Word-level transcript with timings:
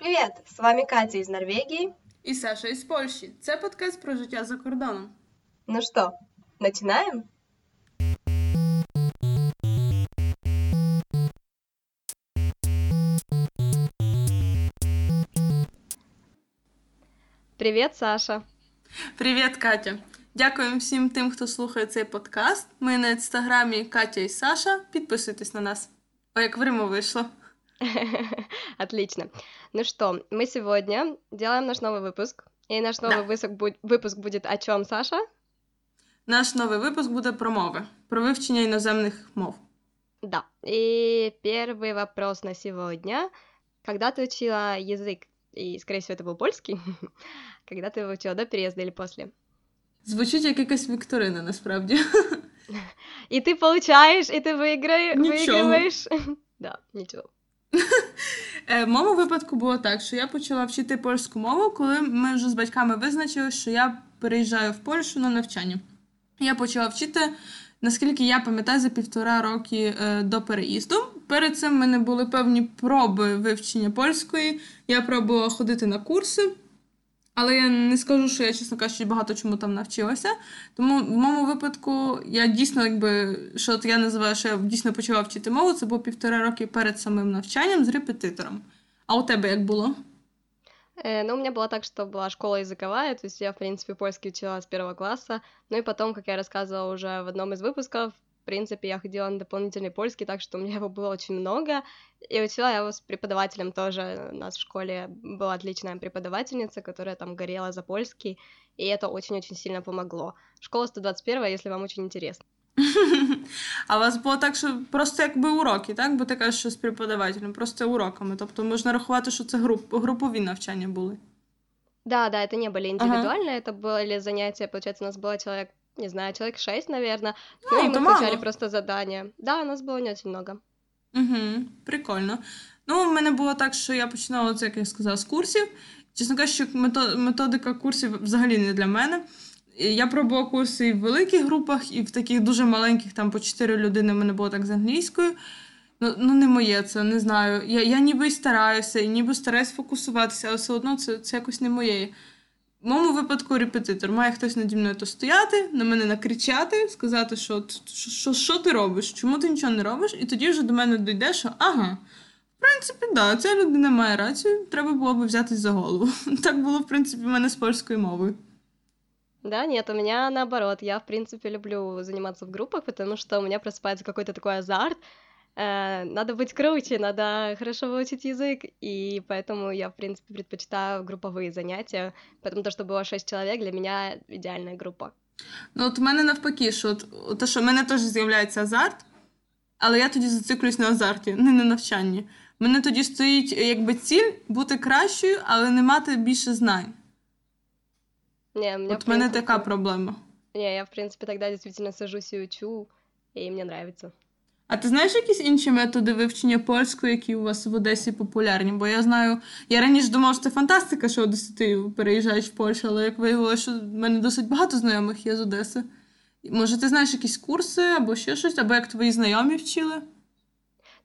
Привет! 0.00 0.32
С 0.46 0.58
вами 0.58 0.84
Катя 0.88 1.18
из 1.18 1.28
Норвегии. 1.28 1.92
І 2.22 2.34
Саша 2.34 2.68
із 2.68 2.84
Польщі. 2.84 3.32
Це 3.40 3.56
подкаст 3.56 4.02
про 4.02 4.16
життя 4.16 4.44
за 4.44 4.56
кордоном. 4.56 5.10
Ну 5.66 5.82
что, 5.82 6.12
начинаем? 6.60 7.22
Привет, 17.56 17.96
Саша. 17.96 18.42
Привіт, 19.16 19.56
Катя. 19.56 19.98
Дякуємо 20.34 20.78
всім 20.78 21.10
тим, 21.10 21.30
хто 21.30 21.46
слухає 21.46 21.86
цей 21.86 22.04
подкаст. 22.04 22.68
Ми 22.80 22.98
на 22.98 23.08
інстаграмі 23.08 23.84
Катя 23.84 24.20
і 24.20 24.28
Саша. 24.28 24.80
Підписуйтесь 24.92 25.54
на 25.54 25.60
нас. 25.60 25.90
О, 26.34 26.40
як 26.40 26.58
в 26.58 26.62
Риму 26.62 26.88
вийшло. 26.88 27.24
Отлично. 28.78 29.28
Ну 29.72 29.84
что, 29.84 30.24
мы 30.30 30.46
сегодня 30.46 31.16
делаем 31.30 31.66
наш 31.66 31.80
новый 31.80 32.00
выпуск. 32.00 32.44
И 32.68 32.80
наш 32.80 33.00
новый 33.00 33.16
Да. 33.16 33.22
выпуск, 33.22 33.44
бу- 33.50 33.76
выпуск 33.82 34.18
будет 34.18 34.46
о 34.46 34.56
чем, 34.56 34.84
Саша? 34.84 35.16
Наш 36.26 36.54
новий 36.54 36.78
випуск 36.78 37.10
буде 37.10 37.32
про 37.32 37.50
мови, 37.50 37.82
про 38.08 38.22
вивчення 38.22 38.60
іноземних 38.60 39.30
мов. 39.34 39.54
Да. 40.22 40.44
И 40.66 41.32
первый 41.44 41.94
вопрос 41.94 42.44
на 42.44 42.54
сегодня. 42.54 43.30
Когда 43.84 44.10
ты 44.10 44.24
учила 44.24 44.76
язык, 44.78 45.26
и, 45.52 45.78
скорее 45.78 46.00
всего, 46.00 46.14
это 46.16 46.24
был 46.24 46.34
польский, 46.36 46.76
когда 47.68 47.88
ты 47.90 48.00
его 48.00 48.12
учила, 48.12 48.34
до 48.34 48.46
переезда 48.46 48.82
или 48.82 48.90
после? 48.90 49.28
Звучить 50.04 50.44
як 50.44 50.58
якась 50.58 50.88
вікторина, 50.88 51.42
насправді. 51.42 51.98
И 53.30 53.40
ты 53.40 53.54
получаешь, 53.54 54.28
и 54.30 54.40
ты 54.40 54.56
выиграешь, 54.56 55.16
Ничего. 55.16 55.58
выигрываешь. 55.58 56.06
Да, 56.58 56.78
ничего. 56.92 57.22
Е, 58.67 58.85
В 58.85 58.87
моєму 58.87 59.15
випадку 59.15 59.55
було 59.55 59.77
так, 59.77 60.01
що 60.01 60.15
я 60.15 60.27
почала 60.27 60.65
вчити 60.65 60.97
польську 60.97 61.39
мову, 61.39 61.69
коли 61.69 62.01
ми 62.01 62.35
вже 62.35 62.49
з 62.49 62.53
батьками 62.53 62.95
визначили, 62.95 63.51
що 63.51 63.71
я 63.71 63.97
переїжджаю 64.19 64.71
в 64.71 64.77
Польщу 64.77 65.19
на 65.19 65.29
навчання. 65.29 65.79
Я 66.39 66.55
почала 66.55 66.87
вчити, 66.87 67.19
наскільки 67.81 68.27
я 68.27 68.39
пам'ятаю, 68.39 68.79
за 68.79 68.89
півтора 68.89 69.41
роки 69.41 69.95
е, 70.01 70.23
до 70.23 70.41
переїзду. 70.41 70.95
Перед 71.27 71.57
цим 71.57 71.71
в 71.71 71.75
мене 71.75 71.99
були 71.99 72.25
певні 72.25 72.61
проби 72.61 73.35
вивчення 73.35 73.91
польської. 73.91 74.59
Я 74.87 75.01
пробувала 75.01 75.49
ходити 75.49 75.85
на 75.85 75.99
курси, 75.99 76.49
але 77.34 77.56
я 77.56 77.68
не 77.68 77.96
скажу, 77.96 78.28
що 78.28 78.42
я, 78.42 78.52
чесно 78.52 78.76
кажучи, 78.76 79.04
багато 79.04 79.34
чому 79.34 79.56
там 79.56 79.74
навчилася. 79.74 80.28
Тому 80.74 81.04
в 81.04 81.10
моєму 81.10 81.46
випадку 81.46 82.20
я 82.26 82.46
дійсно, 82.46 82.84
якби 82.84 83.38
що 83.56 83.72
от 83.72 83.84
я 83.84 83.98
називаю, 83.98 84.34
що 84.34 84.48
я 84.48 84.56
дійсно 84.56 84.92
почала 84.92 85.20
вчити 85.20 85.50
мову, 85.50 85.72
це 85.72 85.86
було 85.86 86.00
півтора 86.00 86.42
роки 86.42 86.66
перед 86.66 87.00
самим 87.00 87.30
навчанням 87.30 87.84
з 87.84 87.88
репетитором. 87.88 88.60
А 89.06 89.16
у 89.16 89.22
тебе 89.22 89.50
як 89.50 89.64
було? 89.64 89.94
Э, 91.04 91.22
ну, 91.24 91.34
у 91.34 91.36
меня 91.36 91.52
было 91.52 91.68
так, 91.68 91.84
что 91.84 92.06
была 92.06 92.30
школа 92.30 92.56
языковая, 92.56 93.14
то 93.14 93.26
есть 93.26 93.40
я, 93.40 93.52
в 93.52 93.56
принципе, 93.56 93.94
польский 93.94 94.30
учила 94.30 94.56
с 94.56 94.66
первого 94.66 94.94
класса. 94.94 95.40
Ну 95.70 95.76
и 95.76 95.82
потом, 95.82 96.14
как 96.14 96.28
я 96.28 96.36
рассказывала 96.36 96.94
уже 96.94 97.22
в 97.22 97.28
одном 97.28 97.52
из 97.52 97.60
выпусков, 97.60 98.12
в 98.41 98.43
принципе, 98.43 98.87
я 98.87 98.99
ходила 98.99 99.29
на 99.29 99.39
дополнительный 99.39 99.91
польский, 99.91 100.25
так 100.25 100.41
что 100.41 100.57
у 100.57 100.61
меня 100.61 100.75
его 100.75 100.89
было 100.89 101.09
очень 101.09 101.39
много. 101.39 101.83
И 102.29 102.41
учила 102.41 102.71
я 102.71 102.77
его 102.77 102.91
с 102.91 102.99
преподавателем 103.01 103.71
тоже. 103.71 104.29
У 104.31 104.35
нас 104.35 104.55
в 104.55 104.59
школе 104.59 105.07
была 105.09 105.53
отличная 105.53 105.97
преподавательница, 105.97 106.81
которая 106.81 107.15
там 107.15 107.35
горела 107.35 107.71
за 107.71 107.83
польский, 107.83 108.37
и 108.77 108.85
это 108.85 109.07
очень-очень 109.07 109.55
сильно 109.55 109.81
помогло. 109.81 110.33
Школа 110.59 110.87
121, 110.87 111.45
если 111.45 111.69
вам 111.69 111.83
очень 111.83 112.03
интересно. 112.03 112.45
А 113.87 113.97
у 113.97 113.99
вас 113.99 114.17
було 114.17 114.37
так, 114.37 114.55
що 114.55 114.81
просто 114.91 115.23
якби 115.23 115.49
уроки, 115.49 115.93
так? 115.93 116.15
Бо 116.15 116.25
ти 116.25 116.35
кажеш, 116.35 116.59
що 116.59 116.69
з 116.69 116.75
преподавателем, 116.75 117.53
просто 117.53 117.89
уроками. 117.89 118.35
Тобто 118.35 118.63
можна 118.63 118.93
рахувати, 118.93 119.31
що 119.31 119.43
це 119.43 119.57
груп, 119.57 119.93
групові 119.93 120.39
навчання 120.39 120.87
були. 120.87 121.17
Да, 122.05 122.29
да, 122.29 122.41
это 122.41 122.55
не 122.55 122.69
были 122.69 122.89
индивидуальные, 122.89 123.59
это 123.59 123.73
были 123.73 124.19
занятия, 124.19 124.67
получается, 124.67 125.03
у 125.03 125.07
нас 125.07 125.17
было 125.17 125.37
человек, 125.37 125.69
не 125.96 126.08
знаю, 126.08 126.32
человек 126.34 126.58
шесть, 126.58 126.88
наверное. 126.88 127.34
Ну, 127.62 127.68
Ну, 127.72 127.78
и 127.84 127.88
мы 127.88 127.90
это 127.90 128.04
получали 128.04 128.30
мало. 128.30 128.36
просто 128.40 128.68
задания. 128.68 129.26
Да, 129.38 129.62
у 129.62 129.64
нас 129.64 129.82
было 129.82 130.00
не 130.00 130.10
очень 130.12 130.30
много. 130.30 130.58
Угу, 131.14 131.64
прикольно. 131.84 132.38
Ну, 132.86 133.10
в 133.10 133.12
мене 133.12 133.30
було 133.30 133.54
так, 133.54 133.74
що 133.74 133.94
я 133.94 134.06
починала, 134.06 134.54
це, 134.54 134.64
як 134.64 134.76
я 134.76 134.84
сказала, 134.84 135.16
з 135.16 135.24
курсів. 135.24 135.68
Чесно 136.14 136.36
кажучи, 136.36 136.64
мето- 136.64 137.16
методика 137.16 137.74
курсів 137.74 138.22
взагалі 138.22 138.58
не 138.58 138.72
для 138.72 138.86
мене. 138.86 139.24
І 139.78 139.94
Я 139.94 140.06
пробувала 140.06 140.46
курси 140.50 140.86
і 140.88 140.92
в 140.92 141.00
великих 141.00 141.44
групах, 141.44 141.92
і 141.92 142.02
в 142.02 142.10
таких 142.10 142.40
дуже 142.40 142.64
маленьких, 142.64 143.12
там 143.12 143.30
по 143.30 143.40
4 143.40 143.76
людини 143.76 144.12
в 144.12 144.16
мене 144.16 144.32
було 144.32 144.48
так 144.48 144.66
з 144.66 144.70
англійською. 144.70 145.32
Ну, 146.00 146.14
ну 146.18 146.34
не 146.34 146.48
моє 146.48 146.82
це, 146.82 147.02
не 147.02 147.20
знаю. 147.20 147.62
Я, 147.66 147.82
я 147.82 147.98
ніби 148.00 148.26
й 148.28 148.30
стараюся, 148.30 149.00
і 149.00 149.08
ніби 149.08 149.34
стараюсь 149.34 149.70
фокусуватися, 149.72 150.46
але 150.48 150.56
все 150.56 150.72
одно 150.72 150.96
це, 150.96 151.18
це 151.18 151.36
якось 151.36 151.60
не 151.60 151.68
моє. 151.70 152.08
В 152.81 152.87
моєму 152.87 153.13
випадку 153.13 153.57
репетитор. 153.57 154.11
Має 154.11 154.31
хтось 154.31 154.55
наді 154.55 154.75
мною 154.75 154.95
то 154.95 155.05
стояти, 155.05 155.69
на 155.73 155.83
мене 155.83 156.05
накричати, 156.05 156.87
сказати, 156.89 157.35
що, 157.35 157.63
що, 157.85 158.11
що, 158.11 158.33
що 158.33 158.59
ти 158.59 158.71
робиш, 158.71 159.13
чому 159.13 159.39
ти 159.39 159.49
нічого 159.49 159.73
не 159.73 159.83
робиш, 159.83 160.15
і 160.19 160.25
тоді 160.25 160.49
вже 160.49 160.63
до 160.63 160.73
мене 160.73 160.97
дійде, 160.97 161.33
що 161.33 161.51
ага. 161.57 161.97
В 162.57 162.61
принципі, 162.61 163.05
да, 163.15 163.35
ця 163.35 163.55
людина 163.55 163.89
має 163.89 164.15
рацію, 164.15 164.65
треба 164.65 164.91
було 164.91 165.13
би 165.13 165.25
взятись 165.25 165.59
за 165.59 165.71
голову. 165.71 166.09
Так 166.43 166.63
було, 166.63 166.79
в 166.79 166.87
принципі, 166.87 167.23
в 167.23 167.27
мене 167.27 167.49
з 167.49 167.55
польською 167.55 167.99
мовою. 167.99 168.35
Да, 169.43 169.65
нет, 169.65 169.89
у 169.89 169.93
меня 169.93 170.29
наоборот. 170.29 170.83
Я, 170.83 170.97
в 170.97 171.05
принципе, 171.05 171.49
люблю 171.49 172.03
заниматься 172.03 172.45
в 172.45 172.51
группах, 172.51 172.83
потому 172.83 173.17
что 173.17 173.39
у 173.39 173.41
меня 173.41 173.59
просыпается 173.59 174.03
какой-то 174.03 174.33
такой 174.33 174.57
азарт. 174.57 174.97
Э, 175.56 176.04
Надо 176.04 176.34
быть 176.34 176.52
круче, 176.52 176.98
надо 176.98 177.56
хорошо 177.58 177.86
выучить 177.86 178.24
язык, 178.24 178.70
и 178.82 179.22
поэтому 179.28 179.70
я, 179.70 179.88
в 179.88 179.94
принципе, 179.96 180.34
предпочитаю 180.34 181.02
групповые 181.04 181.50
занятия, 181.52 182.12
потому 182.42 182.62
то, 182.62 182.70
что 182.70 182.84
было 182.84 183.04
шесть 183.04 183.28
человек, 183.28 183.60
для 183.60 183.72
меня 183.72 184.18
идеальная 184.28 184.76
группа. 184.76 185.12
Ну, 185.74 185.86
от 185.86 185.98
в 185.98 186.02
мене 186.02 186.22
навпаки, 186.24 186.72
що 186.72 186.88
от, 186.88 187.06
от 187.26 187.38
те, 187.38 187.46
що 187.46 187.60
в 187.60 187.64
мене 187.64 187.84
теж 187.84 188.00
з'являється 188.00 188.62
азарт, 188.62 189.04
але 189.78 189.98
я 189.98 190.08
тоді 190.08 190.28
зациклююсь 190.28 190.78
на 190.78 190.88
азарті, 190.88 191.34
не 191.34 191.52
на 191.52 191.64
навчанні. 191.64 192.28
В 192.60 192.62
мене 192.62 192.80
тоді 192.80 193.04
стоїть 193.04 193.52
якби 193.52 193.94
ціль 193.94 194.32
бути 194.48 194.76
кращою, 194.78 195.40
але 195.44 195.70
не 195.70 195.82
мати 195.82 196.16
більше 196.16 196.54
знань. 196.54 196.94
Не, 198.54 198.76
у 198.76 198.78
меня, 198.78 198.94
От 198.94 199.02
в 199.02 199.06
в 199.06 199.08
мене 199.08 199.24
принципе, 199.24 199.46
така 199.46 199.58
проблема. 199.58 200.14
Не, 200.54 200.74
я, 200.74 200.84
в 200.84 200.90
принципе, 200.90 201.26
тогда 201.26 201.50
действительно 201.50 201.92
сажусь 201.92 202.32
и 202.32 202.42
учу, 202.44 202.88
и 203.36 203.50
мне 203.50 203.62
нравится. 203.64 204.12
А 204.71 204.77
ти 204.77 204.87
знаєш 204.87 205.15
якісь 205.15 205.39
інші 205.39 205.71
методи 205.71 206.13
вивчення 206.13 206.59
польської, 206.59 207.13
які 207.13 207.35
у 207.35 207.41
вас 207.41 207.65
в 207.65 207.73
Одесі 207.73 208.11
популярні? 208.11 208.71
Бо 208.71 208.87
я 208.87 209.01
знаю, 209.01 209.37
я 209.69 209.81
раніше 209.81 210.07
думала, 210.07 210.33
що 210.33 210.43
це 210.43 210.49
фантастика, 210.49 211.09
що 211.09 211.23
одесити 211.23 211.79
переїжджаєш 211.97 212.45
в 212.45 212.49
Польщу, 212.49 212.87
але 212.87 213.03
як 213.03 213.19
виявилося, 213.19 213.61
що 213.61 213.71
в 213.71 213.83
мене 213.83 214.19
досить 214.19 214.47
багато 214.47 214.77
знайомих 214.77 215.25
є 215.25 215.35
з 215.35 215.41
Одеси. 215.41 215.83
Може, 216.51 216.77
ти 216.79 216.89
знаєш 216.89 217.13
якісь 217.13 217.37
курси 217.37 217.81
або 217.81 218.15
ще 218.15 218.35
щось, 218.35 218.57
або 218.57 218.73
як 218.73 218.87
твої 218.87 219.11
знайомі 219.11 219.55
вчили? 219.55 220.01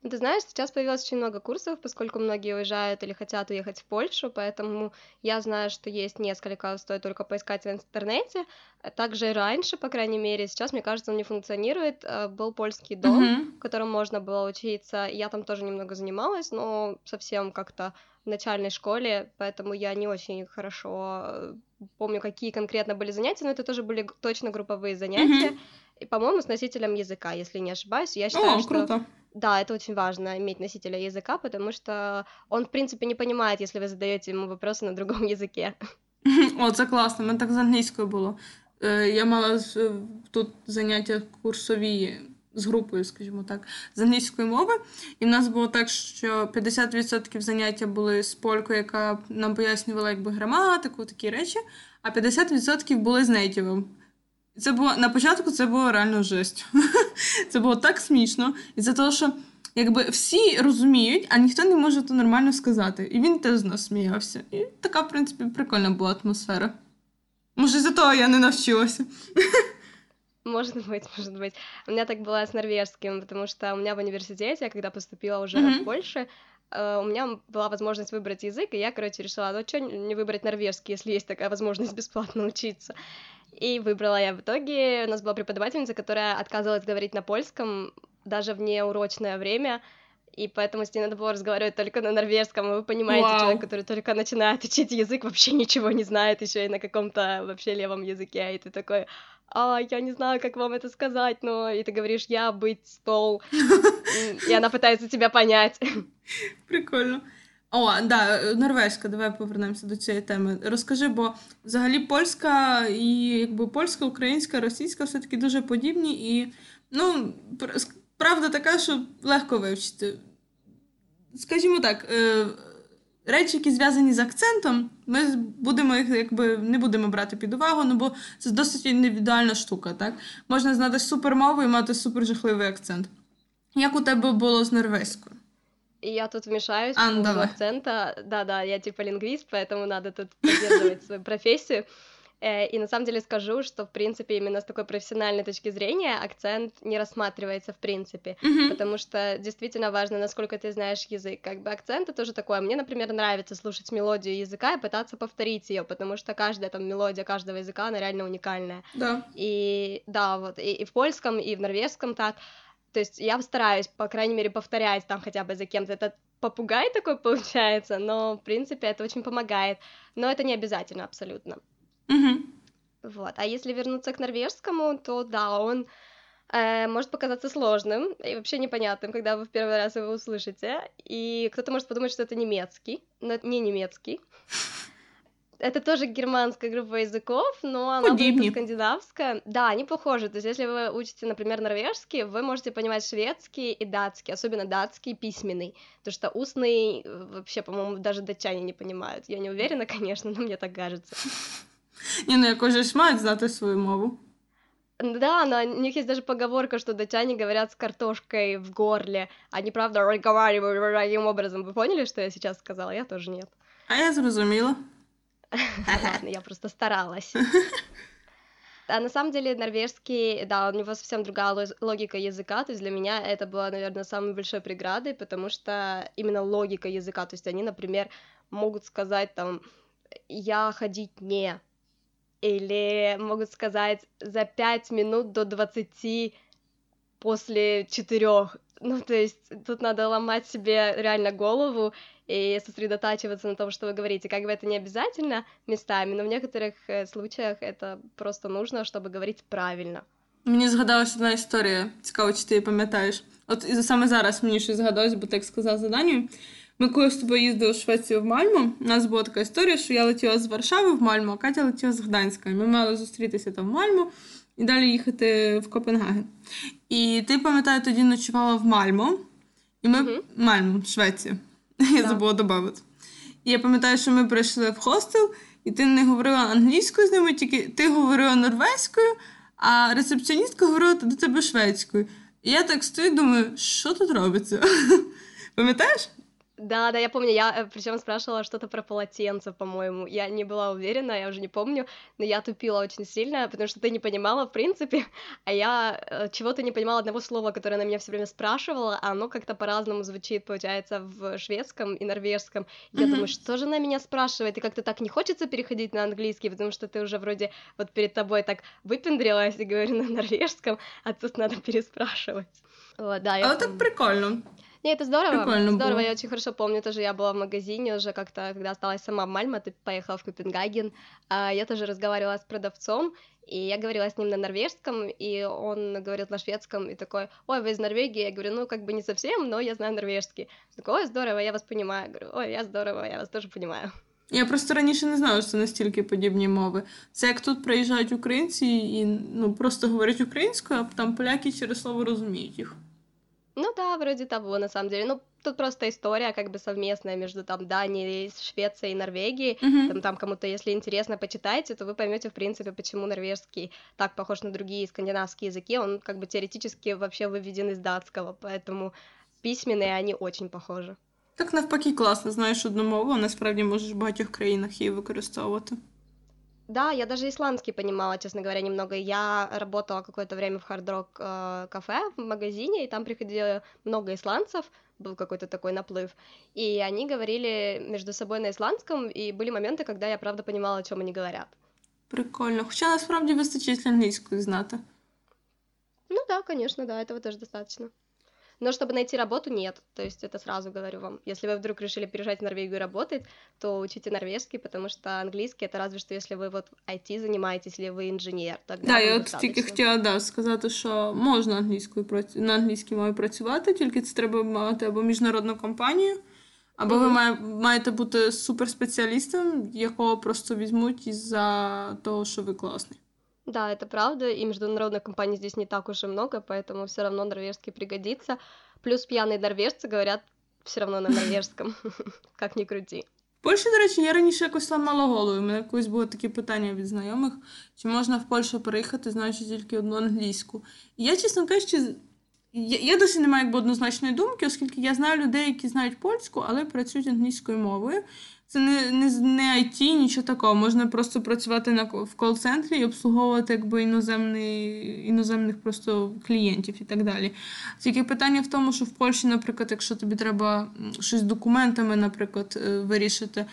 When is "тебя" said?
105.08-105.30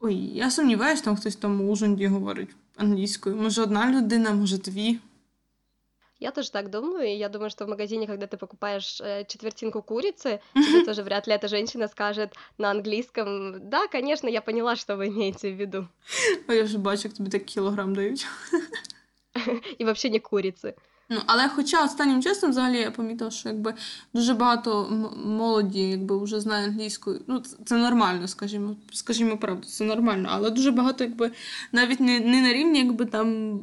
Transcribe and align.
Ой, 0.00 0.14
я 0.34 0.50
сумніваюся, 0.50 1.04
там 1.04 1.16
хтось 1.16 1.36
там 1.36 1.60
у 1.60 1.72
Ужонді 1.72 2.06
говорить 2.06 2.50
англійською. 2.76 3.36
Може, 3.36 3.62
одна 3.62 3.90
людина, 3.92 4.30
може 4.30 4.58
дві. 4.58 4.98
Я 6.22 6.30
тоже 6.30 6.52
так 6.52 6.70
думаю, 6.70 7.08
и 7.08 7.16
я 7.16 7.28
думаю, 7.28 7.50
что 7.50 7.64
в 7.64 7.68
магазине, 7.68 8.06
когда 8.06 8.28
ты 8.28 8.36
покупаешь 8.36 9.00
э, 9.00 9.24
четвертинку 9.24 9.82
курицы, 9.82 10.40
тебе 10.54 10.84
тоже 10.84 11.02
вряд 11.02 11.26
ли 11.26 11.34
эта 11.34 11.48
женщина 11.48 11.88
скажет 11.88 12.32
на 12.58 12.70
английском, 12.70 13.68
да, 13.68 13.88
конечно, 13.88 14.28
я 14.28 14.40
поняла, 14.40 14.76
что 14.76 14.96
вы 14.96 15.08
имеете 15.08 15.50
в 15.50 15.56
виду. 15.56 15.88
А 16.46 16.54
я 16.54 16.62
вже 16.62 16.78
бачу, 16.78 17.08
тобі 17.08 17.30
так 17.30 17.44
кілограм 17.44 17.94
дають. 17.94 18.26
И 19.80 19.84
вообще 19.84 20.10
не 20.10 20.20
курицы. 20.20 20.74
Ну, 21.14 21.20
але 21.26 21.48
хоча 21.48 21.84
останнім 21.84 22.22
часом 22.22 22.50
взагалі 22.50 22.78
я 22.78 22.90
помітила, 22.90 23.30
що 23.30 23.48
якби 23.48 23.74
дуже 24.14 24.34
багато 24.34 24.88
молоді 25.24 25.80
якби 25.80 26.24
вже 26.24 26.40
знає 26.40 26.66
англійську. 26.66 27.14
Ну, 27.26 27.42
це 27.64 27.76
нормально, 27.76 28.28
скажімо, 28.28 28.76
скажімо 28.92 29.36
правду, 29.36 29.66
це 29.66 29.84
нормально. 29.84 30.28
Але 30.32 30.50
дуже 30.50 30.70
багато, 30.70 31.04
якби 31.04 31.30
навіть 31.72 32.00
не 32.00 32.20
не 32.20 32.42
на 32.42 32.52
рівні, 32.52 32.78
якби 32.78 33.06
там 33.06 33.60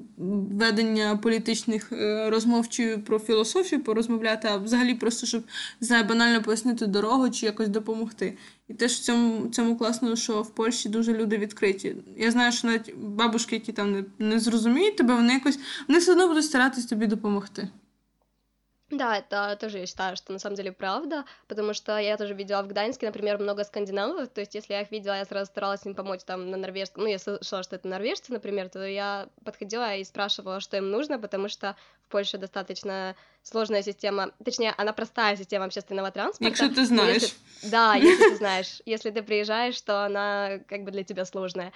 ведення 0.51 1.17
політичних 1.17 1.91
е, 1.91 2.29
розмов 2.29 2.69
чи 2.69 2.97
про 2.97 3.19
філософію 3.19 3.83
порозмовляти, 3.83 4.47
а 4.51 4.57
взагалі 4.57 4.93
просто 4.93 5.27
щоб 5.27 5.43
знає 5.81 6.03
банально 6.03 6.41
пояснити 6.41 6.87
дорогу 6.87 7.29
чи 7.29 7.45
якось 7.45 7.69
допомогти. 7.69 8.37
І 8.68 8.74
теж 8.74 8.92
в 8.92 9.00
цьому 9.00 9.48
цьому 9.48 9.76
класно, 9.76 10.16
що 10.16 10.42
в 10.42 10.54
Польщі 10.54 10.88
дуже 10.88 11.12
люди 11.12 11.38
відкриті. 11.38 11.96
Я 12.16 12.30
знаю, 12.30 12.52
що 12.52 12.68
навіть 12.68 12.94
бабушки, 12.96 13.56
які 13.56 13.72
там 13.72 13.92
не, 13.92 14.04
не 14.18 14.40
зрозуміють 14.40 14.96
тебе, 14.96 15.14
вони 15.14 15.32
якось 15.32 15.58
вони 15.88 16.00
все 16.00 16.12
одно 16.12 16.28
будуть 16.28 16.44
старатись 16.44 16.86
тобі 16.86 17.06
допомогти. 17.06 17.68
Да, 18.91 19.17
это 19.17 19.55
тоже 19.59 19.79
я 19.79 19.85
считаю, 19.85 20.15
что 20.15 20.33
на 20.33 20.39
самом 20.39 20.55
деле 20.55 20.71
правда, 20.71 21.25
потому 21.47 21.73
что 21.73 21.97
я 21.97 22.17
тоже 22.17 22.33
видела 22.33 22.63
в 22.63 22.67
Гданьске, 22.67 23.05
например, 23.05 23.37
много 23.37 23.63
скандинавов, 23.63 24.29
то 24.29 24.41
есть 24.41 24.55
если 24.55 24.73
я 24.73 24.81
их 24.81 24.91
видела, 24.91 25.13
я 25.13 25.25
сразу 25.25 25.45
старалась 25.45 25.85
им 25.85 25.93
помочь 25.93 26.21
там 26.25 26.49
на 26.49 26.57
норвежском, 26.57 27.03
ну, 27.03 27.09
я 27.09 27.19
слышала, 27.19 27.61
что 27.63 27.75
это 27.75 27.87
норвежцы, 27.87 28.33
например, 28.33 28.69
то 28.69 28.83
я 28.85 29.29
подходила 29.43 29.95
и 29.95 30.03
спрашивала, 30.03 30.59
что 30.59 30.77
им 30.77 30.89
нужно, 30.89 31.19
потому 31.19 31.49
что 31.49 31.75
в 32.07 32.11
Польше 32.11 32.39
достаточно 32.39 33.15
сложная 33.43 33.83
система, 33.83 34.31
точнее, 34.43 34.73
она 34.77 34.93
простая 34.93 35.35
система 35.35 35.65
общественного 35.65 36.09
транспорта. 36.11 36.45
Якщо 36.49 36.69
ты 36.69 36.85
знаешь. 36.85 37.21
Если, 37.21 37.69
да, 37.69 37.95
если 37.95 38.23
ты 38.29 38.35
знаешь. 38.35 38.81
Если 38.85 39.11
ты 39.11 39.21
приезжаешь, 39.21 39.79
то 39.81 40.05
она 40.05 40.59
как 40.67 40.83
бы 40.83 40.91
для 40.91 41.03
тебя 41.03 41.25
сложная 41.25 41.71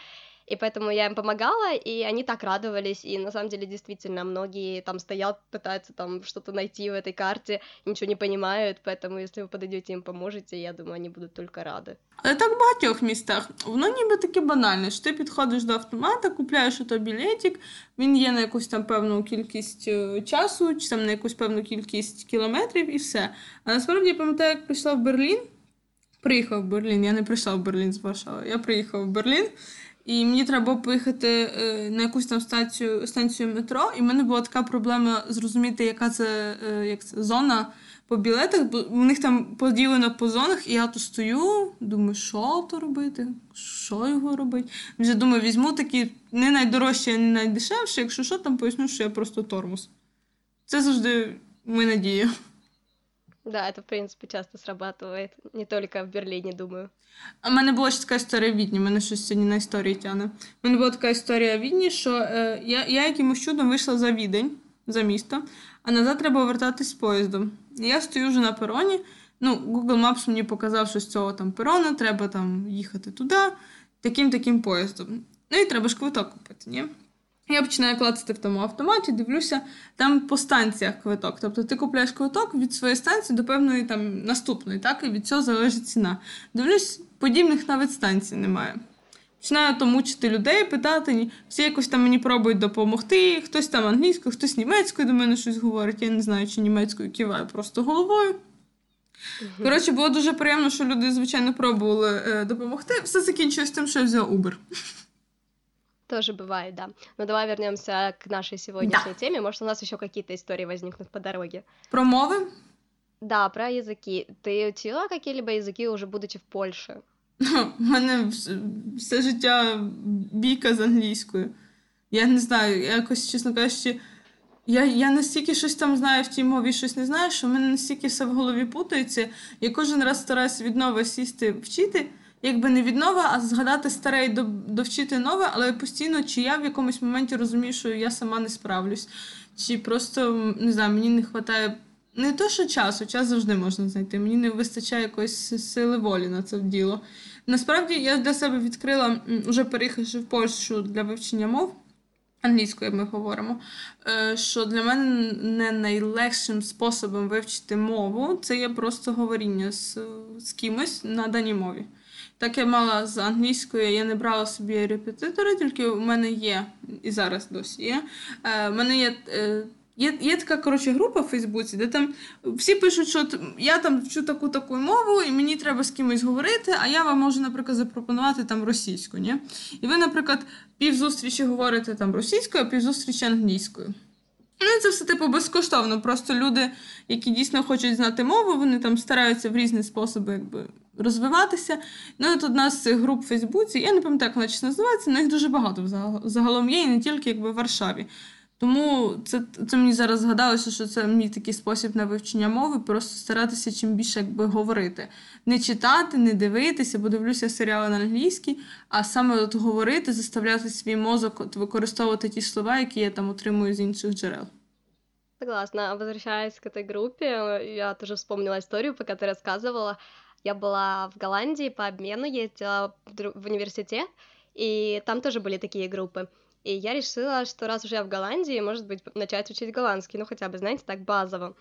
И 0.50 0.57
поэтому 0.57 0.91
я 0.91 1.07
им 1.07 1.15
помогала, 1.15 1.75
и 1.75 2.03
они 2.03 2.23
так 2.25 2.43
радовались, 2.43 3.05
и 3.05 3.19
на 3.19 3.31
самом 3.31 3.49
деле 3.50 3.67
действительно 3.67 4.25
многие 4.25 4.81
там 4.81 4.99
стоят, 4.99 5.41
пытаются 5.50 5.93
там 5.93 6.23
что-то 6.23 6.53
найти 6.53 6.91
в 6.91 6.95
этой 6.95 7.12
карте, 7.12 7.61
ничего 7.85 8.09
не 8.09 8.17
понимают, 8.17 8.79
поэтому 8.83 9.19
если 9.19 9.43
вы 9.43 9.49
подойдете 9.49 9.93
им 9.93 10.03
поможете, 10.03 10.57
я 10.57 10.73
думаю, 10.73 10.95
они 10.95 11.09
будут 11.11 11.35
только 11.35 11.65
рады. 11.65 11.97
Але 12.17 12.35
так 12.35 12.53
в 12.57 12.59
багатьох 12.59 13.03
містах. 13.03 13.50
Воно 13.67 13.88
ніби 13.88 14.17
таке 14.17 14.41
банальне, 14.41 14.91
що 14.91 15.05
ти 15.05 15.12
підходиш 15.12 15.65
до 15.65 15.73
автомата, 15.73 16.31
купляєш 16.31 16.81
ото 16.81 16.99
білетик, 16.99 17.61
він 17.99 18.17
є 18.17 18.33
на 18.33 18.41
якусь 18.41 18.69
там 18.69 18.85
певну 18.85 19.25
кількість 19.25 19.91
часу, 20.25 20.75
чи 20.75 20.88
там 20.88 21.05
на 21.05 21.11
якусь 21.11 21.35
певну 21.35 21.62
кількість 21.62 22.25
кілометрів 22.25 22.95
і 22.95 22.97
все. 22.97 23.31
А 23.65 23.75
насправді 23.75 24.09
я 24.09 24.15
пам'ятаю, 24.15 24.50
як 24.50 24.67
прийшла 24.67 24.95
в 24.95 24.99
Берлін. 24.99 25.38
Приїхав 26.21 26.62
в 26.62 26.65
Берлін, 26.65 27.05
я 27.05 27.12
не 27.12 27.23
прийшла 27.23 27.55
в 27.55 27.59
Берлін 27.59 27.93
з 27.93 27.99
Варшави, 27.99 28.49
я 28.49 28.59
приїхав 28.59 29.05
в 29.05 29.07
Берлін. 29.07 29.49
І 30.06 30.26
мені 30.26 30.44
треба 30.44 30.66
було 30.66 30.78
поїхати 30.78 31.28
е, 31.28 31.90
на 31.90 32.02
якусь 32.02 32.26
там 32.26 32.42
станцію 32.42 33.08
станцію 33.08 33.56
метро, 33.56 33.92
і 33.98 34.00
в 34.00 34.04
мене 34.04 34.24
була 34.24 34.42
така 34.42 34.64
проблема 34.64 35.24
зрозуміти, 35.30 35.86
яка 35.86 36.10
це 36.10 36.56
е, 36.70 36.88
як 36.88 37.06
це 37.06 37.24
зона 37.24 37.68
по 38.08 38.18
білетах, 38.18 38.64
бо 38.64 38.84
в 38.90 39.06
них 39.06 39.20
там 39.20 39.46
поділено 39.46 40.16
по 40.16 40.30
зонах, 40.30 40.68
і 40.68 40.74
я 40.74 40.88
то 40.88 41.00
стою, 41.00 41.72
думаю, 41.80 42.16
що 42.16 42.68
то 42.72 42.80
робити, 42.80 43.28
що 43.54 44.08
його 44.08 44.36
робити. 44.36 44.70
Вже 45.00 45.14
думаю, 45.16 45.42
візьму 45.42 45.72
такі 45.72 46.12
не 46.32 46.52
найдорожчі, 46.52 47.18
не 47.18 47.32
найдешевші, 47.32 48.02
якщо 48.02 48.24
що, 48.24 48.38
там 48.38 48.58
поясню, 48.58 48.88
що 48.88 49.04
я 49.04 49.10
просто 49.10 49.44
тормоз. 49.44 49.90
Це 50.66 50.82
завжди 50.82 51.36
моя 51.66 51.88
надія. 51.88 52.30
Да, 53.46 53.68
это, 53.68 53.82
в 53.82 53.86
принципе, 53.86 54.28
часто 54.28 54.58
срабатывает. 54.58 55.32
Не 55.54 55.66
только 55.66 56.04
в 56.04 56.08
Берліні, 56.08 56.54
думаю. 56.54 56.90
А 57.42 57.50
в 57.50 57.54
мене 57.54 57.72
була 57.72 57.92
ще 57.92 58.02
така 58.02 58.16
історія 58.16 58.52
в 58.52 58.56
Відні, 58.56 58.80
мене 58.80 59.02
щось 59.02 59.28
сьогодні 59.28 59.50
на 59.50 59.56
історії 59.56 59.96
тяне. 59.96 60.24
У 60.24 60.30
мене 60.64 60.78
була 60.78 60.90
така 60.90 61.10
історія 61.10 61.58
в 61.58 61.60
Відні, 61.60 61.92
що 61.92 62.16
е, 62.16 62.62
я 62.66 62.86
я 62.86 63.08
якимось 63.08 63.42
чудом 63.42 63.70
вийшла 63.70 63.98
за 63.98 64.12
відень, 64.12 64.52
за 64.88 65.02
місто, 65.02 65.44
а 65.84 65.92
назад 65.92 66.18
треба 66.18 66.46
вертатись 66.46 66.90
з 66.90 66.94
поїздом. 66.94 67.52
Я 67.72 68.02
стою 68.02 68.30
вже 68.30 68.40
на 68.40 68.54
пероні. 68.54 69.00
Ну, 69.40 69.56
Google 69.56 70.02
Maps 70.02 70.30
мені 70.30 70.44
показав, 70.44 70.88
що 70.88 71.00
з 71.00 71.08
цього 71.08 71.34
там 71.34 71.52
перона 71.52 71.94
треба 71.94 72.28
там 72.28 72.68
їхати 72.70 73.12
туди, 73.12 73.36
таким-таким 74.02 74.62
поїздом. 74.62 75.08
Ну 75.52 75.58
і 75.58 75.66
треба 75.66 75.90
ж 75.90 75.98
квиток 75.98 76.32
купити, 76.32 76.70
ні? 76.70 76.84
Я 77.50 77.62
починаю 77.62 77.98
клацати 77.98 78.34
в 78.34 78.38
тому 78.38 78.60
автоматі, 78.60 79.12
дивлюся, 79.12 79.62
там 79.96 80.20
по 80.20 80.38
станціях 80.38 81.02
квиток. 81.04 81.38
Тобто 81.42 81.64
ти 81.64 81.76
купляєш 81.76 82.12
квиток 82.12 82.56
від 82.56 82.74
своєї 82.74 82.96
станції 82.96 83.38
до 83.38 83.44
певної 83.44 83.84
там 83.84 84.24
наступної, 84.26 84.80
так, 84.80 85.04
і 85.04 85.10
від 85.10 85.28
цього 85.28 85.42
залежить 85.42 85.88
ціна. 85.88 86.18
Дивлюсь, 86.54 87.02
подібних 87.20 87.68
навіть 87.68 87.92
станцій 87.92 88.36
немає. 88.36 88.76
Починаю 89.42 89.78
то 89.78 89.86
мучити 89.86 90.30
людей, 90.30 90.64
питати, 90.64 91.32
всі 91.50 91.62
якось 91.62 91.88
там 91.88 92.04
мені 92.04 92.20
пробують 92.20 92.60
допомогти, 92.60 93.42
хтось 93.42 93.68
там 93.68 93.88
англійською, 93.88 94.36
хтось 94.36 94.58
німецькою 94.58 95.08
до 95.08 95.14
мене 95.14 95.38
щось 95.38 95.58
говорить. 95.58 96.02
Я 96.02 96.10
не 96.10 96.22
знаю, 96.22 96.48
чи 96.48 96.62
німецькою 96.62 97.12
киваю 97.12 97.48
просто 97.48 97.84
головою. 97.84 98.36
Коротше, 99.58 99.92
було 99.92 100.10
дуже 100.10 100.34
приємно, 100.34 100.70
що 100.70 100.86
люди, 100.86 101.12
звичайно, 101.12 101.54
пробували 101.54 102.24
е, 102.28 102.46
допомогти. 102.46 102.94
Все 103.04 103.22
закінчилось 103.22 103.72
тим, 103.72 103.88
що 103.88 104.00
я 104.00 104.06
взяв 104.06 104.34
Uber. 104.34 104.54
Тоже 106.07 106.33
бывает, 106.33 106.75
да. 106.75 106.88
Но 107.19 107.27
давай 107.27 107.47
вернемся 107.47 108.17
к 108.19 108.27
нашей 108.31 108.59
сегодняшней 108.59 109.12
да. 109.12 109.19
теме. 109.19 109.41
Может, 109.41 109.62
у 109.62 109.67
нас 109.67 109.83
еще 109.83 109.99
какие-то 109.99 110.35
истории 110.35 110.65
возникнут 110.65 111.11
по 111.11 111.21
дороге. 111.21 111.65
Про 111.91 112.05
мовы? 112.05 112.50
Да, 113.21 113.49
про 113.49 113.69
языки. 113.69 114.27
Ты 114.43 114.69
учила 114.69 115.09
какие-либо 115.09 115.53
языки 115.53 115.88
уже 115.88 116.07
будучи 116.07 116.38
в 116.38 116.43
Польше? 116.43 117.03
У 117.79 117.83
мене 117.83 118.33
все 118.97 119.23
життя 119.23 119.81
бійка 120.33 120.75
з 120.75 120.81
англійською. 120.81 121.50
Я 122.11 122.27
не 122.27 122.38
знаю, 122.38 122.83
якось, 122.83 123.31
чесно 123.31 123.55
кажучи, 123.55 124.00
я 124.67 124.85
я 124.85 125.11
настільки 125.11 125.55
щось 125.55 125.75
там 125.75 125.97
знаю 125.97 126.23
в 126.23 126.29
тій 126.29 126.45
мові, 126.45 126.73
щось 126.73 126.97
не 126.97 127.07
знаю, 127.07 127.31
що 127.31 127.47
в 127.47 127.50
мене 127.50 127.69
настільки 127.69 128.07
все 128.07 128.25
в 128.25 128.35
голові 128.35 128.65
путається. 128.65 129.29
Я 129.61 129.71
кожен 129.71 130.05
раз 130.05 130.21
стараюся 130.21 130.65
відново 130.65 131.05
сісти 131.05 131.53
вчити. 131.53 132.07
якби 132.44 132.70
не 132.70 132.82
від 132.82 132.96
нове, 132.96 133.22
а 133.32 133.40
згадати 133.40 133.90
старе 133.90 134.26
і 134.26 134.30
довчити 134.68 135.20
нове, 135.20 135.50
але 135.54 135.74
постійно, 135.74 136.24
чи 136.24 136.42
я 136.42 136.58
в 136.58 136.64
якомусь 136.64 137.02
моменті 137.02 137.36
розумію, 137.36 137.74
що 137.74 137.90
я 137.90 138.12
сама 138.12 138.40
не 138.40 138.50
справлюсь, 138.50 139.10
чи 139.58 139.78
просто 139.78 140.54
не 140.60 140.72
знаю, 140.72 140.94
мені 140.94 141.10
не 141.10 141.22
вистачає. 141.22 141.78
Не 142.16 142.32
то, 142.32 142.50
що 142.50 142.66
часу, 142.66 143.06
час 143.06 143.28
завжди 143.28 143.56
можна 143.56 143.90
знайти. 143.90 144.20
Мені 144.20 144.36
не 144.36 144.50
вистачає 144.50 145.02
якоїсь 145.02 145.72
сили 145.72 145.98
волі 145.98 146.28
на 146.28 146.44
це 146.44 146.60
діло. 146.60 147.02
Насправді 147.48 147.94
я 147.94 148.18
для 148.18 148.34
себе 148.34 148.60
відкрила, 148.60 149.22
вже 149.28 149.64
переїхавши 149.64 150.20
в 150.20 150.26
Польщу 150.26 150.82
для 150.82 151.04
вивчення 151.04 151.48
мов 151.48 151.76
англійською 152.44 152.92
ми 152.92 153.04
говоримо, 153.04 153.60
е, 154.08 154.38
що 154.38 154.66
для 154.66 154.84
мене 154.84 155.34
не 155.42 155.72
найлегшим 155.72 156.62
способом 156.62 157.30
вивчити 157.30 157.76
мову 157.76 158.40
це 158.42 158.58
є 158.58 158.70
просто 158.70 159.14
говоріння 159.14 159.72
з, 159.72 159.98
з 160.40 160.54
кимось 160.54 161.04
на 161.04 161.28
даній 161.28 161.54
мові. 161.54 161.86
Так 162.44 162.58
я 162.58 162.66
мала 162.66 163.08
з 163.08 163.18
англійською, 163.18 163.94
я 163.94 164.04
не 164.04 164.16
брала 164.16 164.46
собі 164.46 164.86
репетитори, 164.88 165.56
тільки 165.56 165.88
у 165.88 166.00
мене 166.00 166.32
є, 166.32 166.66
і 167.04 167.12
зараз 167.12 167.48
досі 167.50 167.84
є. 167.84 168.04
Е, 168.44 168.70
У 168.70 168.74
мене 168.74 168.98
є 168.98 169.16
е, 169.28 169.64
Є 169.98 170.18
є 170.22 170.38
така 170.38 170.58
коротше, 170.58 170.92
група 170.92 171.22
в 171.22 171.24
Фейсбуці, 171.24 171.78
де 171.78 171.88
там 171.88 172.14
всі 172.44 172.76
пишуть, 172.76 173.08
що 173.08 173.28
я 173.58 173.78
там 173.78 174.02
вчу 174.02 174.24
таку 174.24 174.50
таку 174.50 174.76
мову, 174.76 175.22
і 175.28 175.32
мені 175.32 175.56
треба 175.56 175.84
з 175.84 175.92
кимось 175.92 176.24
говорити, 176.24 176.76
а 176.82 176.88
я 176.88 177.04
вам 177.04 177.20
можу, 177.20 177.40
наприклад, 177.40 177.78
запропонувати 177.78 178.44
там 178.44 178.64
російську. 178.64 179.18
Ні? 179.18 179.36
І 179.82 179.88
ви, 179.88 179.98
наприклад, 179.98 180.46
півзустрічі 180.78 181.44
говорите 181.44 181.96
там 181.96 182.16
російською, 182.16 182.64
а 182.64 182.68
півзустрічі 182.68 183.26
англійською. 183.26 183.94
Ну, 184.62 184.68
це 184.82 184.90
все 184.90 185.06
типу 185.06 185.28
безкоштовно. 185.28 186.02
Просто 186.02 186.34
люди, 186.34 186.72
які 187.08 187.32
дійсно 187.32 187.64
хочуть 187.64 187.96
знати 187.96 188.24
мову, 188.24 188.58
вони 188.58 188.80
там 188.80 188.98
стараються 188.98 189.50
в 189.50 189.56
різні 189.56 189.84
способи 189.84 190.34
якби, 190.34 190.66
розвиватися. 190.99 191.79
Ну, 192.19 192.33
от 192.33 192.45
одна 192.45 192.71
з 192.71 192.83
цих 192.83 192.97
груп 192.97 193.25
в 193.25 193.27
Фейсбуці, 193.27 193.79
я 193.79 193.93
не 193.93 194.00
пам'ятаю, 194.00 194.29
як 194.29 194.37
вона 194.37 194.49
чесно 194.49 194.69
називається, 194.69 195.11
але 195.11 195.21
їх 195.21 195.29
дуже 195.29 195.49
багато 195.49 195.88
загалом 196.25 196.71
є, 196.71 196.83
і 196.83 196.87
не 196.87 197.00
тільки 197.00 197.31
якби 197.31 197.50
в 197.50 197.55
Варшаві. 197.55 198.07
Тому 198.61 199.15
це 199.27 199.43
це 199.71 199.77
мені 199.77 199.93
зараз 199.93 200.21
згадалося, 200.21 200.71
що 200.71 200.87
це 200.87 201.07
мій 201.07 201.29
такий 201.29 201.55
спосіб 201.55 201.97
на 201.97 202.05
вивчення 202.05 202.49
мови, 202.49 202.81
просто 202.81 203.17
старатися 203.17 203.73
чим 203.73 203.95
більше 203.95 204.21
якби 204.21 204.47
говорити. 204.47 205.09
Не 205.47 205.59
читати, 205.59 206.19
не 206.19 206.35
дивитися, 206.35 206.99
бо 206.99 207.09
дивлюся 207.09 207.49
серіали 207.49 207.88
на 207.88 207.97
англійській, 207.97 208.59
а 208.88 209.05
саме 209.05 209.37
от 209.37 209.55
говорити, 209.55 210.12
заставляти 210.12 210.71
свій 210.71 210.97
мозок 210.97 211.41
от, 211.41 211.57
використовувати 211.57 212.29
ті 212.29 212.41
слова, 212.41 212.79
які 212.79 213.00
я 213.00 213.11
там 213.11 213.31
отримую 213.31 213.75
з 213.75 213.81
інших 213.81 214.15
джерел. 214.15 214.47
Согласна. 215.41 215.95
Возвращаясь 215.95 216.59
к 216.59 216.69
этой 216.69 216.83
группе, 216.83 217.27
я 217.77 217.95
тоже 217.95 218.15
вспомнила 218.15 218.59
историю, 218.59 218.95
пока 218.95 219.15
ты 219.15 219.27
рассказывала. 219.27 219.97
Я 220.44 220.56
была 220.56 221.10
в 221.10 221.18
Голландии 221.18 221.70
по 221.70 221.88
обмену, 221.88 222.26
ездила 222.26 222.96
в 223.06 223.46
университет, 223.46 224.08
и 224.54 225.02
там 225.06 225.22
тоже 225.22 225.40
были 225.40 225.58
такие 225.58 225.88
группы. 225.88 226.28
И 226.64 226.74
я 226.74 226.94
решила, 226.94 227.46
что 227.46 227.68
раз 227.68 227.84
уже 227.86 227.96
я 227.96 228.04
в 228.04 228.08
Голландии, 228.08 228.60
может 228.60 228.86
быть, 228.86 229.02
начать 229.16 229.50
учить 229.50 229.72
голландский, 229.72 230.18
ну 230.20 230.26
хотя 230.26 230.50
бы, 230.50 230.58
знаете, 230.58 230.84
так 230.86 231.02
базово. 231.02 231.56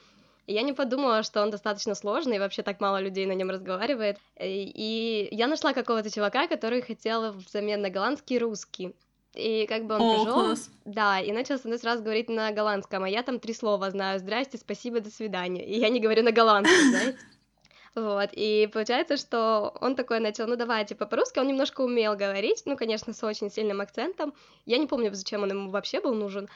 И 0.46 0.54
я 0.54 0.62
не 0.62 0.72
подумала, 0.72 1.22
что 1.22 1.42
он 1.42 1.50
достаточно 1.50 1.94
сложный, 1.94 2.36
и 2.36 2.38
вообще 2.38 2.62
так 2.62 2.80
мало 2.80 3.00
людей 3.00 3.26
на 3.26 3.32
нем 3.32 3.50
разговаривает. 3.50 4.18
И 4.40 5.28
я 5.30 5.46
нашла 5.46 5.72
какого-то 5.72 6.10
чувака, 6.10 6.48
который 6.48 6.82
хотел 6.82 7.32
взамен 7.32 7.80
на 7.80 7.90
голландский 7.90 8.38
русский. 8.38 8.94
И 9.34 9.66
как 9.66 9.86
бы 9.86 9.94
он 9.94 10.02
О, 10.02 10.14
пришел, 10.14 10.34
класс. 10.34 10.70
да, 10.84 11.20
и 11.20 11.32
начал 11.32 11.58
со 11.58 11.66
мной 11.66 11.78
сразу 11.78 12.02
говорить 12.02 12.28
на 12.28 12.52
голландском, 12.52 13.04
а 13.04 13.08
я 13.08 13.22
там 13.22 13.38
три 13.38 13.54
слова 13.54 13.90
знаю: 13.90 14.18
здрасте, 14.18 14.58
спасибо, 14.58 15.00
до 15.00 15.10
свидания. 15.10 15.64
И 15.64 15.78
я 15.78 15.88
не 15.88 16.00
говорю 16.00 16.22
на 16.22 16.32
голландском, 16.32 16.90
знаете. 16.90 17.18
Вот, 17.94 18.30
и 18.32 18.70
получается, 18.72 19.18
что 19.18 19.76
он 19.82 19.96
такой 19.96 20.18
начал, 20.18 20.46
ну 20.46 20.56
давай, 20.56 20.86
типа, 20.86 21.04
по-русски, 21.04 21.38
он 21.40 21.48
немножко 21.48 21.82
умел 21.82 22.16
говорить, 22.16 22.62
ну, 22.64 22.74
конечно, 22.74 23.12
с 23.12 23.22
очень 23.22 23.50
сильным 23.50 23.82
акцентом. 23.82 24.32
Я 24.64 24.78
не 24.78 24.86
помню, 24.86 25.12
зачем 25.12 25.42
он 25.42 25.50
ему 25.50 25.70
вообще 25.70 26.00
был 26.00 26.14
нужен, 26.14 26.48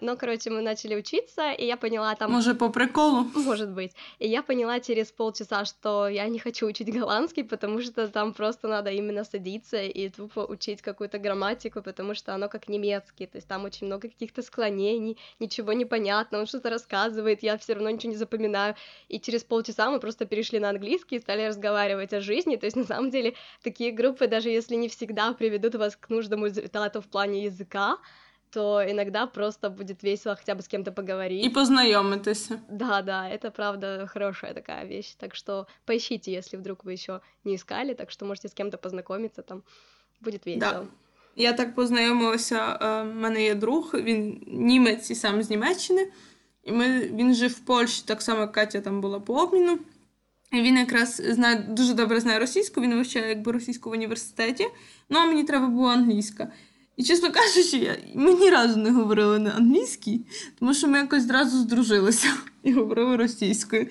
но, 0.00 0.16
короче, 0.16 0.50
мы 0.50 0.62
начали 0.62 0.94
учиться, 0.94 1.52
и 1.52 1.66
я 1.66 1.76
поняла 1.76 2.14
там... 2.14 2.32
Может, 2.32 2.58
по 2.58 2.70
приколу? 2.70 3.24
Может 3.34 3.70
быть. 3.70 3.92
И 4.18 4.26
я 4.26 4.42
поняла 4.42 4.80
через 4.80 5.12
полчаса, 5.12 5.66
что 5.66 6.08
я 6.08 6.26
не 6.28 6.38
хочу 6.38 6.66
учить 6.66 6.90
голландский, 6.90 7.44
потому 7.44 7.82
что 7.82 8.08
там 8.08 8.32
просто 8.32 8.68
надо 8.68 8.90
именно 8.90 9.24
садиться 9.24 9.82
и 9.82 10.08
тупо 10.08 10.40
учить 10.40 10.80
какую-то 10.80 11.18
грамматику, 11.18 11.82
потому 11.82 12.14
что 12.14 12.34
оно 12.34 12.48
как 12.48 12.68
немецкий, 12.68 13.26
то 13.26 13.36
есть 13.36 13.46
там 13.46 13.64
очень 13.64 13.86
много 13.86 14.08
каких-то 14.08 14.42
склонений, 14.42 15.18
ничего 15.38 15.74
не 15.74 15.84
понятно, 15.84 16.38
он 16.38 16.46
что-то 16.46 16.70
рассказывает, 16.70 17.42
я 17.42 17.58
все 17.58 17.74
равно 17.74 17.90
ничего 17.90 18.12
не 18.12 18.18
запоминаю. 18.18 18.74
И 19.08 19.20
через 19.20 19.44
полчаса 19.44 19.90
мы 19.90 20.00
просто 20.00 20.24
перешли 20.24 20.60
на 20.60 20.70
английский 20.70 21.16
и 21.16 21.20
стали 21.20 21.44
разговаривать 21.44 22.14
о 22.14 22.20
жизни, 22.20 22.56
то 22.56 22.64
есть 22.64 22.76
на 22.76 22.84
самом 22.84 23.10
деле 23.10 23.34
такие 23.62 23.92
группы, 23.92 24.28
даже 24.28 24.48
если 24.48 24.76
не 24.76 24.88
всегда 24.88 25.34
приведут 25.34 25.74
вас 25.74 25.94
к 25.94 26.08
нужному 26.08 26.46
результату 26.46 27.02
в 27.02 27.06
плане 27.06 27.44
языка, 27.44 27.98
то 28.53 28.83
иногда 28.87 29.25
просто 29.25 29.69
будет 29.69 30.03
весело 30.03 30.35
хотя 30.35 30.53
бы 30.53 30.61
с 30.61 30.67
кем-то 30.67 30.91
поговорить. 30.91 31.43
И 31.43 31.49
познакомитесь. 31.49 32.49
Да, 32.69 33.01
да, 33.01 33.27
это 33.27 33.49
правда 33.49 34.07
хорошая 34.07 34.53
такая 34.53 34.85
вещь. 34.85 35.15
Так 35.17 35.35
что 35.35 35.65
поищите, 35.85 36.31
если 36.31 36.57
вдруг 36.57 36.85
вы 36.85 36.93
еще 36.93 37.21
не 37.43 37.55
искали, 37.55 37.95
так 37.95 38.11
что 38.11 38.25
можете 38.25 38.47
с 38.47 38.53
кем-то 38.53 38.77
познакомиться, 38.77 39.41
там 39.41 39.63
будет 40.21 40.45
весело. 40.45 40.71
Да. 40.71 40.85
Я 41.35 41.53
так 41.53 41.75
познайомилася, 41.75 42.77
У 43.03 43.19
мене 43.19 43.43
є 43.43 43.55
друг, 43.55 43.91
він 43.93 44.43
німець 44.47 45.11
і 45.11 45.15
сам 45.15 45.43
з 45.43 45.49
Німеччини. 45.49 46.11
І 46.63 46.71
ми, 46.71 46.99
він 46.99 47.35
жив 47.35 47.51
в 47.51 47.59
Польщі, 47.59 48.03
так 48.05 48.21
само 48.21 48.41
як 48.41 48.51
Катя 48.51 48.81
там 48.81 49.01
була 49.01 49.19
по 49.19 49.33
обміну. 49.33 49.79
І 50.51 50.61
він 50.61 50.77
якраз 50.77 51.15
знає 51.15 51.55
дуже 51.69 51.93
добре 51.93 52.19
знає 52.19 52.39
російську, 52.39 52.81
він 52.81 52.93
вивчає 52.93 53.29
якби 53.29 53.51
російську 53.51 53.89
в 53.89 53.93
університеті. 53.93 54.67
Ну 55.09 55.19
а 55.19 55.25
мені 55.25 55.43
треба 55.43 55.67
було 55.67 55.87
англійська. 55.87 56.51
І, 56.98 57.02
чесно 57.04 57.32
кажучи, 57.32 57.76
я, 57.76 57.96
ми 58.14 58.34
ні 58.34 58.50
разу 58.50 58.76
не 58.76 58.90
говорили 58.90 59.38
на 59.38 59.50
англійській, 59.50 60.20
тому 60.58 60.74
що 60.74 60.88
ми 60.88 60.98
якось 60.98 61.22
зразу 61.22 61.58
здружилися 61.58 62.28
і 62.62 62.72
говорили 62.72 63.16
російською. 63.16 63.86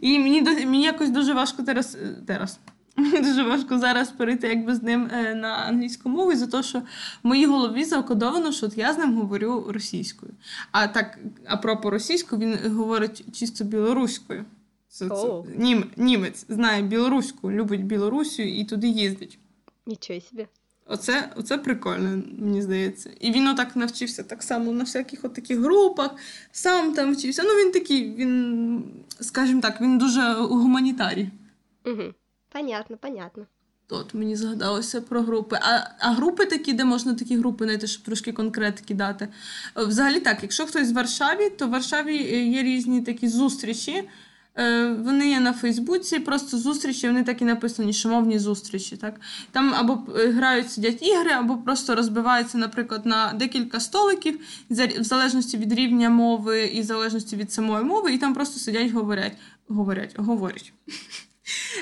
І 0.00 0.18
мені 0.18 0.42
мені 0.42 0.82
якось 0.82 1.10
дуже 1.10 1.34
важко 1.34 1.64
зараз. 1.64 1.94
Е, 1.94 2.16
зараз. 2.28 2.58
Мені 2.96 3.20
дуже 3.20 3.42
важко 3.42 3.78
зараз 3.78 4.10
перейти 4.10 4.48
якби 4.48 4.74
з 4.74 4.82
ним 4.82 5.10
е, 5.12 5.34
на 5.34 5.48
англійську 5.48 6.08
мову, 6.08 6.34
за 6.34 6.46
те, 6.46 6.62
що 6.62 6.78
в 6.78 6.82
моїй 7.22 7.46
голові 7.46 7.84
закодовано, 7.84 8.52
що 8.52 8.66
от 8.66 8.78
я 8.78 8.92
з 8.92 8.98
ним 8.98 9.16
говорю 9.16 9.66
російською. 9.68 10.32
А 10.72 10.88
так, 10.88 11.18
а 11.46 11.56
пропо 11.56 11.90
російську 11.90 12.36
він 12.36 12.58
говорить 12.74 13.24
чисто 13.38 13.64
білоруською. 13.64 14.44
Це, 14.88 15.08
це, 15.08 15.42
нім, 15.56 15.84
німець 15.96 16.46
знає 16.48 16.82
білоруську, 16.82 17.52
любить 17.52 17.84
Білорусію 17.84 18.58
і 18.58 18.64
туди 18.64 18.88
їздить. 18.88 19.38
Нічого 19.86 20.20
собі. 20.20 20.46
Оце 20.90 21.32
оце 21.36 21.58
прикольно, 21.58 22.22
мені 22.38 22.62
здається. 22.62 23.10
І 23.20 23.32
він 23.32 23.48
отак 23.48 23.76
навчився 23.76 24.22
так 24.22 24.42
само 24.42 24.72
на 24.72 24.84
всяких 24.84 25.24
от 25.24 25.34
таких 25.34 25.58
групах, 25.58 26.10
сам 26.52 26.92
там 26.92 27.14
вчився. 27.14 27.42
Ну, 27.44 27.50
він 27.50 27.72
такий, 27.72 28.14
він, 28.14 28.84
скажімо 29.20 29.60
так, 29.60 29.80
він 29.80 29.98
дуже 29.98 30.32
гуманітарій. 30.32 31.30
Угу. 31.86 32.02
Понятно, 32.48 32.96
понятно. 32.96 33.46
От 33.90 34.14
мені 34.14 34.36
згадалося 34.36 35.00
про 35.00 35.22
групи. 35.22 35.58
А 35.62 35.80
а 35.98 36.12
групи 36.12 36.46
такі, 36.46 36.72
де 36.72 36.84
можна 36.84 37.14
такі 37.14 37.36
групи 37.36 37.64
знайти, 37.64 37.86
щоб 37.86 38.04
трошки 38.04 38.32
конкретики 38.32 38.94
дати. 38.94 39.28
Взагалі 39.76 40.20
так, 40.20 40.38
якщо 40.42 40.66
хтось 40.66 40.90
в 40.90 40.94
Варшаві, 40.94 41.50
то 41.50 41.66
в 41.66 41.70
Варшаві 41.70 42.16
є 42.50 42.62
різні 42.62 43.02
такі 43.02 43.28
зустрічі. 43.28 44.08
Е, 44.58 44.92
вони 44.92 45.30
є 45.30 45.40
на 45.40 45.52
Фейсбуці, 45.52 46.18
просто 46.18 46.58
зустрічі, 46.58 47.06
вони 47.06 47.24
так 47.24 47.42
і 47.42 47.44
написані, 47.44 47.92
що 47.92 48.08
мовні 48.08 48.38
зустрічі. 48.38 48.96
Так? 48.96 49.20
Там 49.52 49.74
або 49.74 49.98
е, 50.16 50.28
грають, 50.28 50.70
сидять 50.70 51.02
ігри, 51.02 51.30
або 51.30 51.56
просто 51.56 51.94
розбиваються, 51.94 52.58
наприклад, 52.58 53.06
на 53.06 53.32
декілька 53.32 53.80
столиків, 53.80 54.40
в 54.70 55.02
залежності 55.02 55.56
від 55.56 55.72
рівня 55.72 56.10
мови 56.10 56.64
і 56.64 56.80
в 56.80 56.84
залежності 56.84 57.36
від 57.36 57.52
самої 57.52 57.84
мови, 57.84 58.14
і 58.14 58.18
там 58.18 58.34
просто 58.34 58.60
сидять, 58.60 58.90
говорять, 58.90 59.32
говорять, 59.68 60.14
говорять. 60.16 60.72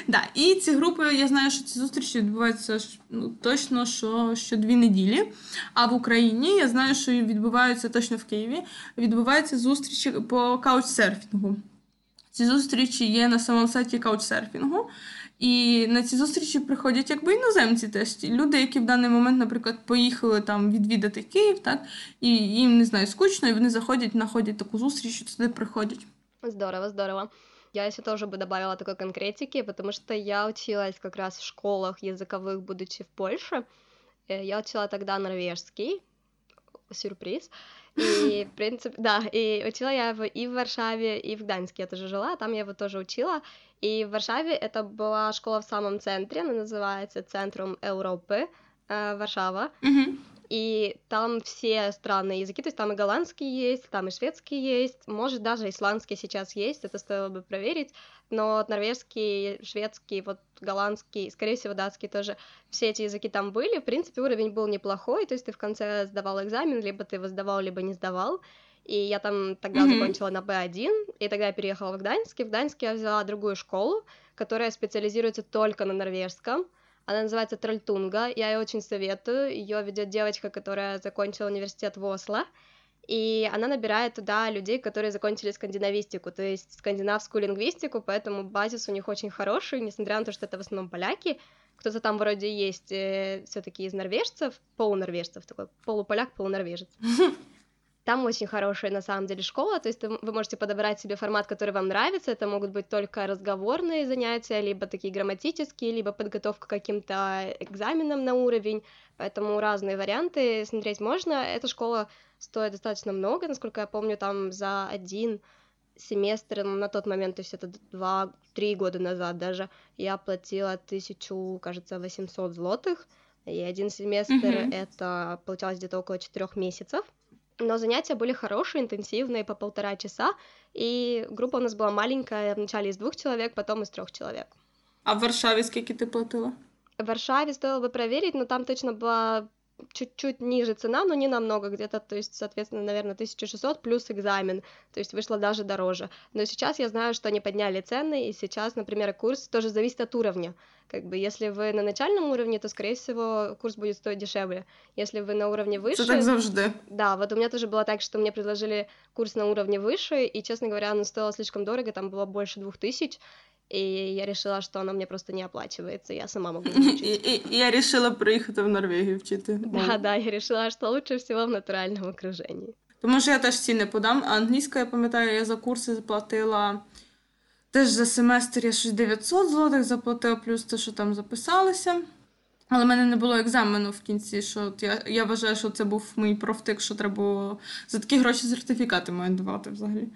Да, 0.09 0.23
І 0.35 0.55
ці 0.55 0.73
групи, 0.73 1.15
я 1.15 1.29
знаю, 1.29 1.51
що 1.51 1.65
ці 1.65 1.79
зустрічі 1.79 2.19
відбуваються 2.19 2.79
ну, 3.11 3.29
точно 3.29 3.87
що, 3.87 4.57
дві 4.57 4.77
неділі. 4.77 5.33
А 5.75 5.87
в 5.87 5.95
Україні 5.95 6.57
я 6.57 6.69
знаю, 6.69 6.95
що 6.95 7.13
відбуваються 7.13 7.89
точно 7.89 8.17
в 8.17 8.25
Києві. 8.25 8.63
Відбуваються 8.99 9.59
зустрічі 9.59 10.11
по 10.11 10.59
каучсерфінгу. 10.59 11.57
Ці 12.36 12.46
зустрічі 12.46 13.12
є 13.12 13.28
на 13.28 13.40
самому 13.40 13.68
сайті 13.68 14.00
каучсерфінгу. 14.00 14.90
І 15.40 15.88
на 15.88 16.04
ці 16.04 16.18
зустрічі 16.18 16.60
приходять 16.60 17.10
якби 17.10 17.34
іноземці 17.34 17.88
теж. 17.88 18.24
Люди, 18.24 18.62
які 18.62 18.80
в 18.80 18.86
даний 18.86 19.10
момент, 19.10 19.40
наприклад, 19.40 19.86
поїхали 19.86 20.42
там 20.42 20.72
відвідати 20.72 21.24
Київ, 21.24 21.60
так, 21.60 21.84
і 22.20 22.30
їм 22.38 22.78
не 22.78 22.86
знаю, 22.86 23.08
скучно, 23.08 23.50
і 23.50 23.54
вони 23.54 23.70
заходять, 23.70 24.12
знаходять 24.12 24.58
таку 24.58 24.78
зустріч, 24.78 25.22
і 25.22 25.26
туди 25.26 25.50
приходять. 25.50 26.00
Здорово, 26.44 26.90
здорово. 26.90 27.30
Я 27.74 27.88
еще 27.88 28.02
тоже 28.02 28.26
бы 28.26 28.38
добавила 28.38 28.76
такой 28.76 28.96
конкретики, 28.96 29.64
потому 29.64 29.92
что 29.92 30.14
я 30.14 30.48
училась 30.48 31.00
как 31.00 31.16
раз 31.16 31.38
в 31.38 31.44
школах 31.44 32.04
языковых, 32.04 32.60
будучи 32.60 33.04
в 33.04 33.08
Польше. 33.08 33.64
Э, 34.28 34.44
я 34.44 34.60
учила 34.60 34.88
тогда 34.88 35.20
норвежский, 35.20 36.02
сюрприз. 36.92 37.50
И, 37.97 38.47
в 38.51 38.57
принципе, 38.57 38.95
да, 38.99 39.23
и 39.33 39.65
учила 39.67 39.89
я 39.89 40.11
его 40.11 40.25
и 40.25 40.47
в 40.47 40.53
Варшаве, 40.53 41.19
и 41.19 41.37
в 41.37 41.45
Гданьске 41.45 41.83
я 41.83 41.87
тоже 41.87 42.09
жила, 42.09 42.37
там 42.37 42.53
я 42.53 42.61
его 42.61 42.75
тоже 42.75 42.99
учила. 42.99 43.41
И 43.81 44.05
в 44.05 44.11
Варшаве 44.11 44.55
это 44.55 44.83
была 44.83 45.33
школа 45.33 45.61
в 45.61 45.65
самом 45.65 46.01
центре, 46.01 46.43
она 46.43 46.53
называется 46.53 47.23
Центром 47.23 47.77
Европы, 47.83 48.49
э, 48.89 49.17
Варшава. 49.17 49.71
Угу. 49.83 50.17
И 50.49 50.97
там 51.09 51.41
все 51.41 51.91
странные 51.91 52.41
языки, 52.41 52.63
то 52.63 52.69
есть 52.69 52.77
там 52.77 52.93
и 52.93 52.95
голландский 52.95 53.49
есть, 53.49 53.89
там 53.91 54.09
и 54.09 54.11
шведский 54.13 54.61
есть, 54.61 55.09
может 55.09 55.43
даже 55.43 55.69
исландский 55.69 56.15
сейчас 56.17 56.55
есть, 56.55 56.85
это 56.85 56.99
стоило 56.99 57.29
бы 57.29 57.43
проверить, 57.43 57.93
но 58.31 58.65
норвежский, 58.69 59.59
шведский, 59.65 60.21
вот 60.21 60.39
голландский, 60.61 61.31
скорее 61.33 61.57
всего 61.57 61.75
датский 61.75 62.09
тоже, 62.09 62.37
все 62.71 62.91
эти 62.91 63.03
языки 63.03 63.29
там 63.29 63.51
были, 63.51 63.79
в 63.79 63.85
принципе 63.85 64.21
уровень 64.21 64.51
был 64.53 64.69
неплохой, 64.69 65.27
то 65.27 65.35
есть 65.35 65.47
ты 65.47 65.53
в 65.53 65.59
конце 65.59 66.07
сдавал 66.07 66.43
экзамен, 66.45 66.81
либо 66.81 67.05
ты 67.05 67.17
его 67.17 67.27
сдавал, 67.27 67.61
либо 67.61 67.83
не 67.83 67.95
сдавал, 67.95 68.41
и 68.85 68.97
я 68.97 69.19
там 69.19 69.57
тогда 69.57 69.81
mm-hmm. 69.81 69.95
закончила 69.99 70.31
на 70.31 70.39
B1, 70.39 71.15
и 71.19 71.29
тогда 71.29 71.49
я 71.49 71.53
переехала 71.53 71.93
в 71.93 71.99
Гданьск, 71.99 72.39
и 72.39 72.45
в 72.45 72.49
Гданьске 72.49 72.87
я 72.87 72.95
взяла 72.95 73.25
другую 73.25 73.57
школу, 73.57 74.05
которая 74.37 74.71
специализируется 74.71 75.43
только 75.43 75.85
на 75.85 75.93
норвежском, 75.93 76.67
она 77.07 77.23
называется 77.23 77.57
Трольтунга, 77.57 78.27
я 78.35 78.51
ее 78.51 78.59
очень 78.59 78.83
советую. 78.83 79.51
Ее 79.51 79.83
ведет 79.83 80.09
девочка, 80.09 80.51
которая 80.51 80.99
закончила 80.99 81.47
университет 81.47 81.97
в 81.97 82.05
Осло. 82.05 82.45
И 83.07 83.49
она 83.53 83.69
набирает 83.69 84.15
туда 84.15 84.51
людей, 84.51 84.81
которые 84.81 85.13
закончили 85.13 85.53
скандинавистику, 85.53 86.33
то 86.33 86.43
есть 86.43 86.79
скандинавскую 86.79 87.43
лингвистику, 87.43 88.03
поэтому 88.03 88.43
базис 88.43 88.89
у 88.89 88.93
них 88.93 89.07
очень 89.07 89.31
хороший, 89.31 89.81
несмотря 89.81 90.19
на 90.19 90.25
то, 90.25 90.33
что 90.33 90.47
это 90.47 90.57
в 90.57 90.61
основном 90.61 90.91
поляки. 90.91 91.39
Кто-то 91.77 92.01
там 92.01 92.19
вроде 92.19 92.53
есть 92.53 92.91
э, 92.91 93.45
все-таки 93.47 93.85
из 93.85 93.93
норвежцев, 93.93 94.61
полунорвежцев, 94.77 95.47
такой 95.47 95.69
полуполяк, 95.85 96.33
полунорвежец. 96.33 96.89
Там 98.07 98.25
очень 98.25 98.47
хорошая, 98.47 98.93
на 98.93 99.03
самом 99.03 99.27
деле, 99.27 99.43
школа, 99.43 99.81
то 99.81 99.89
есть 99.89 100.01
вы 100.05 100.33
можете 100.33 100.57
подобрать 100.57 101.01
себе 101.01 101.17
формат, 101.17 101.49
который 101.49 101.73
вам 101.73 101.89
нравится, 101.89 102.31
это 102.31 102.47
могут 102.47 102.71
быть 102.71 102.89
только 102.89 103.27
разговорные 103.27 104.07
занятия, 104.07 104.61
либо 104.61 104.87
такие 104.87 105.13
грамматические, 105.13 105.91
либо 105.91 106.13
подготовка 106.13 106.69
к 106.69 106.71
каким-то 106.71 107.53
экзаменам 107.59 108.25
на 108.25 108.35
уровень, 108.35 108.85
поэтому 109.17 109.59
разные 109.59 109.97
варианты 109.97 110.65
смотреть 110.67 111.01
можно. 111.01 111.33
Эта 111.33 111.67
школа 111.67 112.09
стоит 112.39 112.71
достаточно 112.71 113.13
много, 113.13 113.49
насколько 113.49 113.81
я 113.81 113.89
помню, 113.89 114.17
там 114.17 114.53
за 114.53 114.87
один 114.87 115.41
семестр 115.97 116.63
на 116.63 116.89
тот 116.89 117.07
момент, 117.07 117.35
то 117.35 117.41
есть 117.41 117.55
это 117.55 117.73
два-три 117.91 118.77
года 118.77 119.01
назад 119.01 119.39
даже, 119.39 119.69
я 119.97 120.17
платила 120.17 120.77
тысячу, 120.77 121.59
кажется, 121.61 121.99
800 121.99 122.55
злотых, 122.55 123.09
и 123.47 123.61
один 123.61 123.91
семестр 123.91 124.35
mm-hmm. 124.35 124.75
это 124.75 125.41
получалось 125.45 125.79
где-то 125.79 125.99
около 125.99 126.21
четырех 126.21 126.55
месяцев. 126.55 127.05
Но 127.59 127.79
занятия 127.79 128.15
были 128.15 128.33
хорошие, 128.33 128.83
интенсивные, 128.83 129.45
по 129.45 129.55
полтора 129.55 129.97
часа, 129.97 130.35
и 130.75 131.27
группа 131.31 131.57
у 131.57 131.61
нас 131.61 131.75
была 131.75 131.91
маленькая, 131.91 132.55
вначале 132.55 132.91
из 132.91 132.97
двух 132.99 133.17
человек, 133.17 133.55
потом 133.55 133.83
из 133.83 133.91
трех 133.91 134.13
человек. 134.13 134.47
А 135.05 135.15
в 135.15 135.21
Варшаве 135.21 135.63
сколько 135.63 135.95
ты 135.95 136.07
платила? 136.07 136.53
В 136.99 137.05
Варшаве 137.05 137.55
стоило 137.55 137.81
бы 137.81 137.89
проверить, 137.89 138.35
но 138.35 138.45
там 138.45 138.65
точно 138.65 138.93
была 138.93 139.49
чуть-чуть 139.93 140.41
ниже 140.41 140.75
цена, 140.75 141.05
но 141.05 141.15
не 141.15 141.29
намного, 141.29 141.69
где-то, 141.69 142.01
то 142.01 142.17
есть, 142.17 142.35
соответственно, 142.35 142.83
наверное, 142.83 143.13
1600 143.13 143.83
плюс 143.83 144.11
экзамен, 144.11 144.63
то 144.93 145.01
есть 145.01 145.13
вышло 145.13 145.39
даже 145.39 145.65
дороже. 145.65 146.11
Но 146.33 146.45
сейчас 146.45 146.79
я 146.79 146.89
знаю, 146.89 147.15
что 147.15 147.29
они 147.29 147.41
подняли 147.41 147.81
цены, 147.81 148.29
и 148.29 148.33
сейчас, 148.33 148.77
например, 148.77 149.13
курс 149.15 149.49
тоже 149.49 149.69
зависит 149.69 150.01
от 150.01 150.15
уровня. 150.15 150.55
Как 150.89 151.05
бы, 151.05 151.17
если 151.17 151.49
вы 151.49 151.73
на 151.73 151.83
начальном 151.83 152.31
уровне, 152.31 152.59
то, 152.59 152.69
скорее 152.69 152.95
всего, 152.95 153.57
курс 153.61 153.77
будет 153.77 153.97
стоить 153.97 154.19
дешевле. 154.19 154.65
Если 154.95 155.21
вы 155.21 155.35
на 155.35 155.49
уровне 155.49 155.81
выше... 155.81 156.03
Это 156.03 156.13
так 156.13 156.23
завжди. 156.23 156.73
Да, 156.89 157.17
вот 157.17 157.33
у 157.33 157.37
меня 157.37 157.49
тоже 157.49 157.67
было 157.67 157.85
так, 157.85 158.01
что 158.01 158.19
мне 158.19 158.31
предложили 158.31 158.89
курс 159.13 159.35
на 159.35 159.47
уровне 159.47 159.81
выше, 159.81 160.25
и, 160.25 160.43
честно 160.43 160.69
говоря, 160.69 160.93
оно 160.93 161.05
стоило 161.05 161.33
слишком 161.33 161.65
дорого, 161.65 161.91
там 161.93 162.09
было 162.09 162.25
больше 162.25 162.61
двух 162.61 162.79
тысяч, 162.79 163.19
и 163.69 164.15
я 164.15 164.27
решила, 164.27 164.61
что 164.61 164.81
оно 164.81 164.93
мне 164.93 165.07
просто 165.07 165.33
не 165.33 165.43
оплачивается, 165.43 166.15
я 166.15 166.29
сама 166.29 166.53
могу 166.53 166.69
учить. 166.77 167.03
И 167.03 167.43
я 167.51 167.71
решила 167.71 168.11
приїхати 168.11 168.63
в 168.63 168.69
Норвегію 168.69 169.19
вчити. 169.19 169.61
Да, 169.65 169.99
да, 169.99 170.17
я 170.17 170.31
решила, 170.31 170.71
что 170.71 170.91
лучше 170.91 171.17
всего 171.17 171.47
в 171.47 171.51
натуральном 171.51 172.09
окружении. 172.09 172.75
Тому 173.01 173.21
що 173.21 173.31
я 173.31 173.39
теж 173.39 173.59
ціни 173.59 173.87
подам. 173.87 174.23
А 174.27 174.37
англійська, 174.37 174.79
я 174.79 174.87
пам'ятаю, 174.87 175.35
я 175.35 175.45
за 175.45 175.57
курси 175.57 175.95
заплатила 175.95 176.81
теж 177.77 177.89
за 177.89 178.07
семестр 178.07 178.67
я 178.67 178.73
щось 178.73 178.93
900 178.93 179.51
злотих 179.51 179.85
заплатила, 179.85 180.37
плюс 180.37 180.65
те, 180.65 180.79
що 180.79 180.93
там 180.93 181.15
записалися. 181.15 182.03
Але 182.69 182.85
в 182.85 182.87
мене 182.87 183.05
не 183.05 183.17
було 183.17 183.35
екзамену 183.35 183.91
в 183.91 184.01
кінці. 184.01 184.43
що 184.43 184.73
Я 184.81 185.03
я 185.07 185.25
вважаю, 185.25 185.57
що 185.57 185.71
це 185.71 185.85
був 185.85 186.13
мій 186.17 186.35
профтик, 186.35 186.81
що 186.81 186.95
треба 186.95 187.15
було 187.15 187.59
за 187.89 187.99
такі 187.99 188.19
гроші 188.19 188.47
сертифікати 188.47 189.13
мають 189.13 189.35
давати 189.35 189.71
взагалі. 189.71 190.09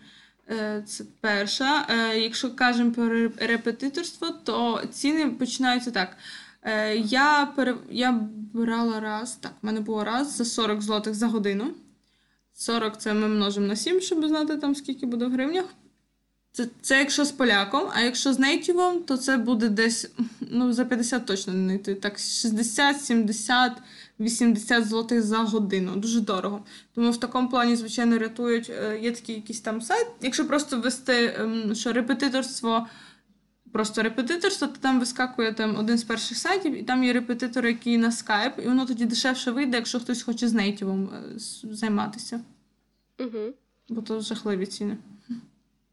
Е, 0.51 0.83
це 0.87 1.05
перша. 1.21 1.87
Е, 1.91 2.19
якщо 2.19 2.55
кажемо 2.55 2.91
про 2.93 3.09
репетиторство, 3.37 4.31
то 4.45 4.83
ціни 4.91 5.27
починаються 5.31 5.91
так. 5.91 6.17
Е, 6.63 6.97
я 6.97 7.53
пере... 7.57 7.77
я 7.91 8.13
брала 8.53 9.01
раз, 9.01 9.37
так, 9.37 9.53
в 9.63 9.67
мене 9.67 9.81
було 9.81 10.05
раз 10.05 10.37
за 10.37 10.45
40 10.45 10.83
злотих 10.83 11.15
за 11.15 11.27
годину. 11.27 11.75
40 12.55 13.01
це 13.01 13.15
ми 13.15 13.29
множимо 13.29 13.67
на 13.67 13.77
7, 13.77 14.01
щоб 14.01 14.27
знати, 14.27 14.57
там, 14.57 14.75
скільки 14.75 15.07
буде 15.07 15.27
в 15.27 15.33
гривнях. 15.33 15.65
Це 16.53 16.69
це 16.81 16.99
якщо 16.99 17.25
з 17.25 17.33
поляком, 17.33 17.89
а 17.95 18.01
якщо 18.01 18.33
з 18.33 18.39
нейтівом, 18.39 19.03
то 19.03 19.17
це 19.17 19.37
буде 19.37 19.69
десь 19.69 20.11
ну, 20.41 20.73
за 20.73 20.85
50 20.85 21.27
точно 21.27 21.53
не 21.53 21.65
знайти. 21.65 21.95
Так, 21.95 22.19
60, 22.19 23.05
70, 23.05 23.73
80 24.21 24.87
злотих 24.87 25.23
за 25.23 25.39
годину. 25.39 25.97
Дуже 25.97 26.21
дорого. 26.21 26.65
Тому 26.95 27.11
в 27.11 27.21
такому 27.21 27.49
плані, 27.49 27.77
звичайно, 27.77 28.19
рятують. 28.19 28.71
Е, 28.71 28.99
є 29.03 29.13
такий 29.13 29.35
якийсь 29.35 29.61
там 29.61 29.81
сайт. 29.81 30.07
Якщо 30.21 30.49
просто 30.49 30.81
ввести, 30.81 31.35
ем, 31.39 31.75
що 31.75 31.93
репетиторство, 31.93 32.87
просто 33.73 34.03
репетиторство, 34.03 34.67
то 34.67 34.77
там 34.81 35.01
вискакує 35.01 35.55
там 35.55 35.79
один 35.79 35.99
з 35.99 36.05
перших 36.05 36.39
сайтів, 36.39 36.79
і 36.79 36.83
там 36.83 37.05
є 37.05 37.13
репетитор, 37.13 37.67
який 37.67 37.99
на 37.99 38.13
скайп, 38.13 38.59
і 38.59 38.69
воно 38.69 38.87
тоді 38.87 39.05
дешевше 39.05 39.51
вийде, 39.51 39.77
якщо 39.77 40.01
хтось 40.01 40.23
хоче 40.23 40.49
з 40.49 40.53
нейтівом 40.53 41.11
е, 41.15 41.39
займатися. 41.73 42.41
Угу. 43.19 43.55
Бо 43.89 44.03
то 44.03 44.21
жахливі 44.21 44.67
ціни. 44.67 44.97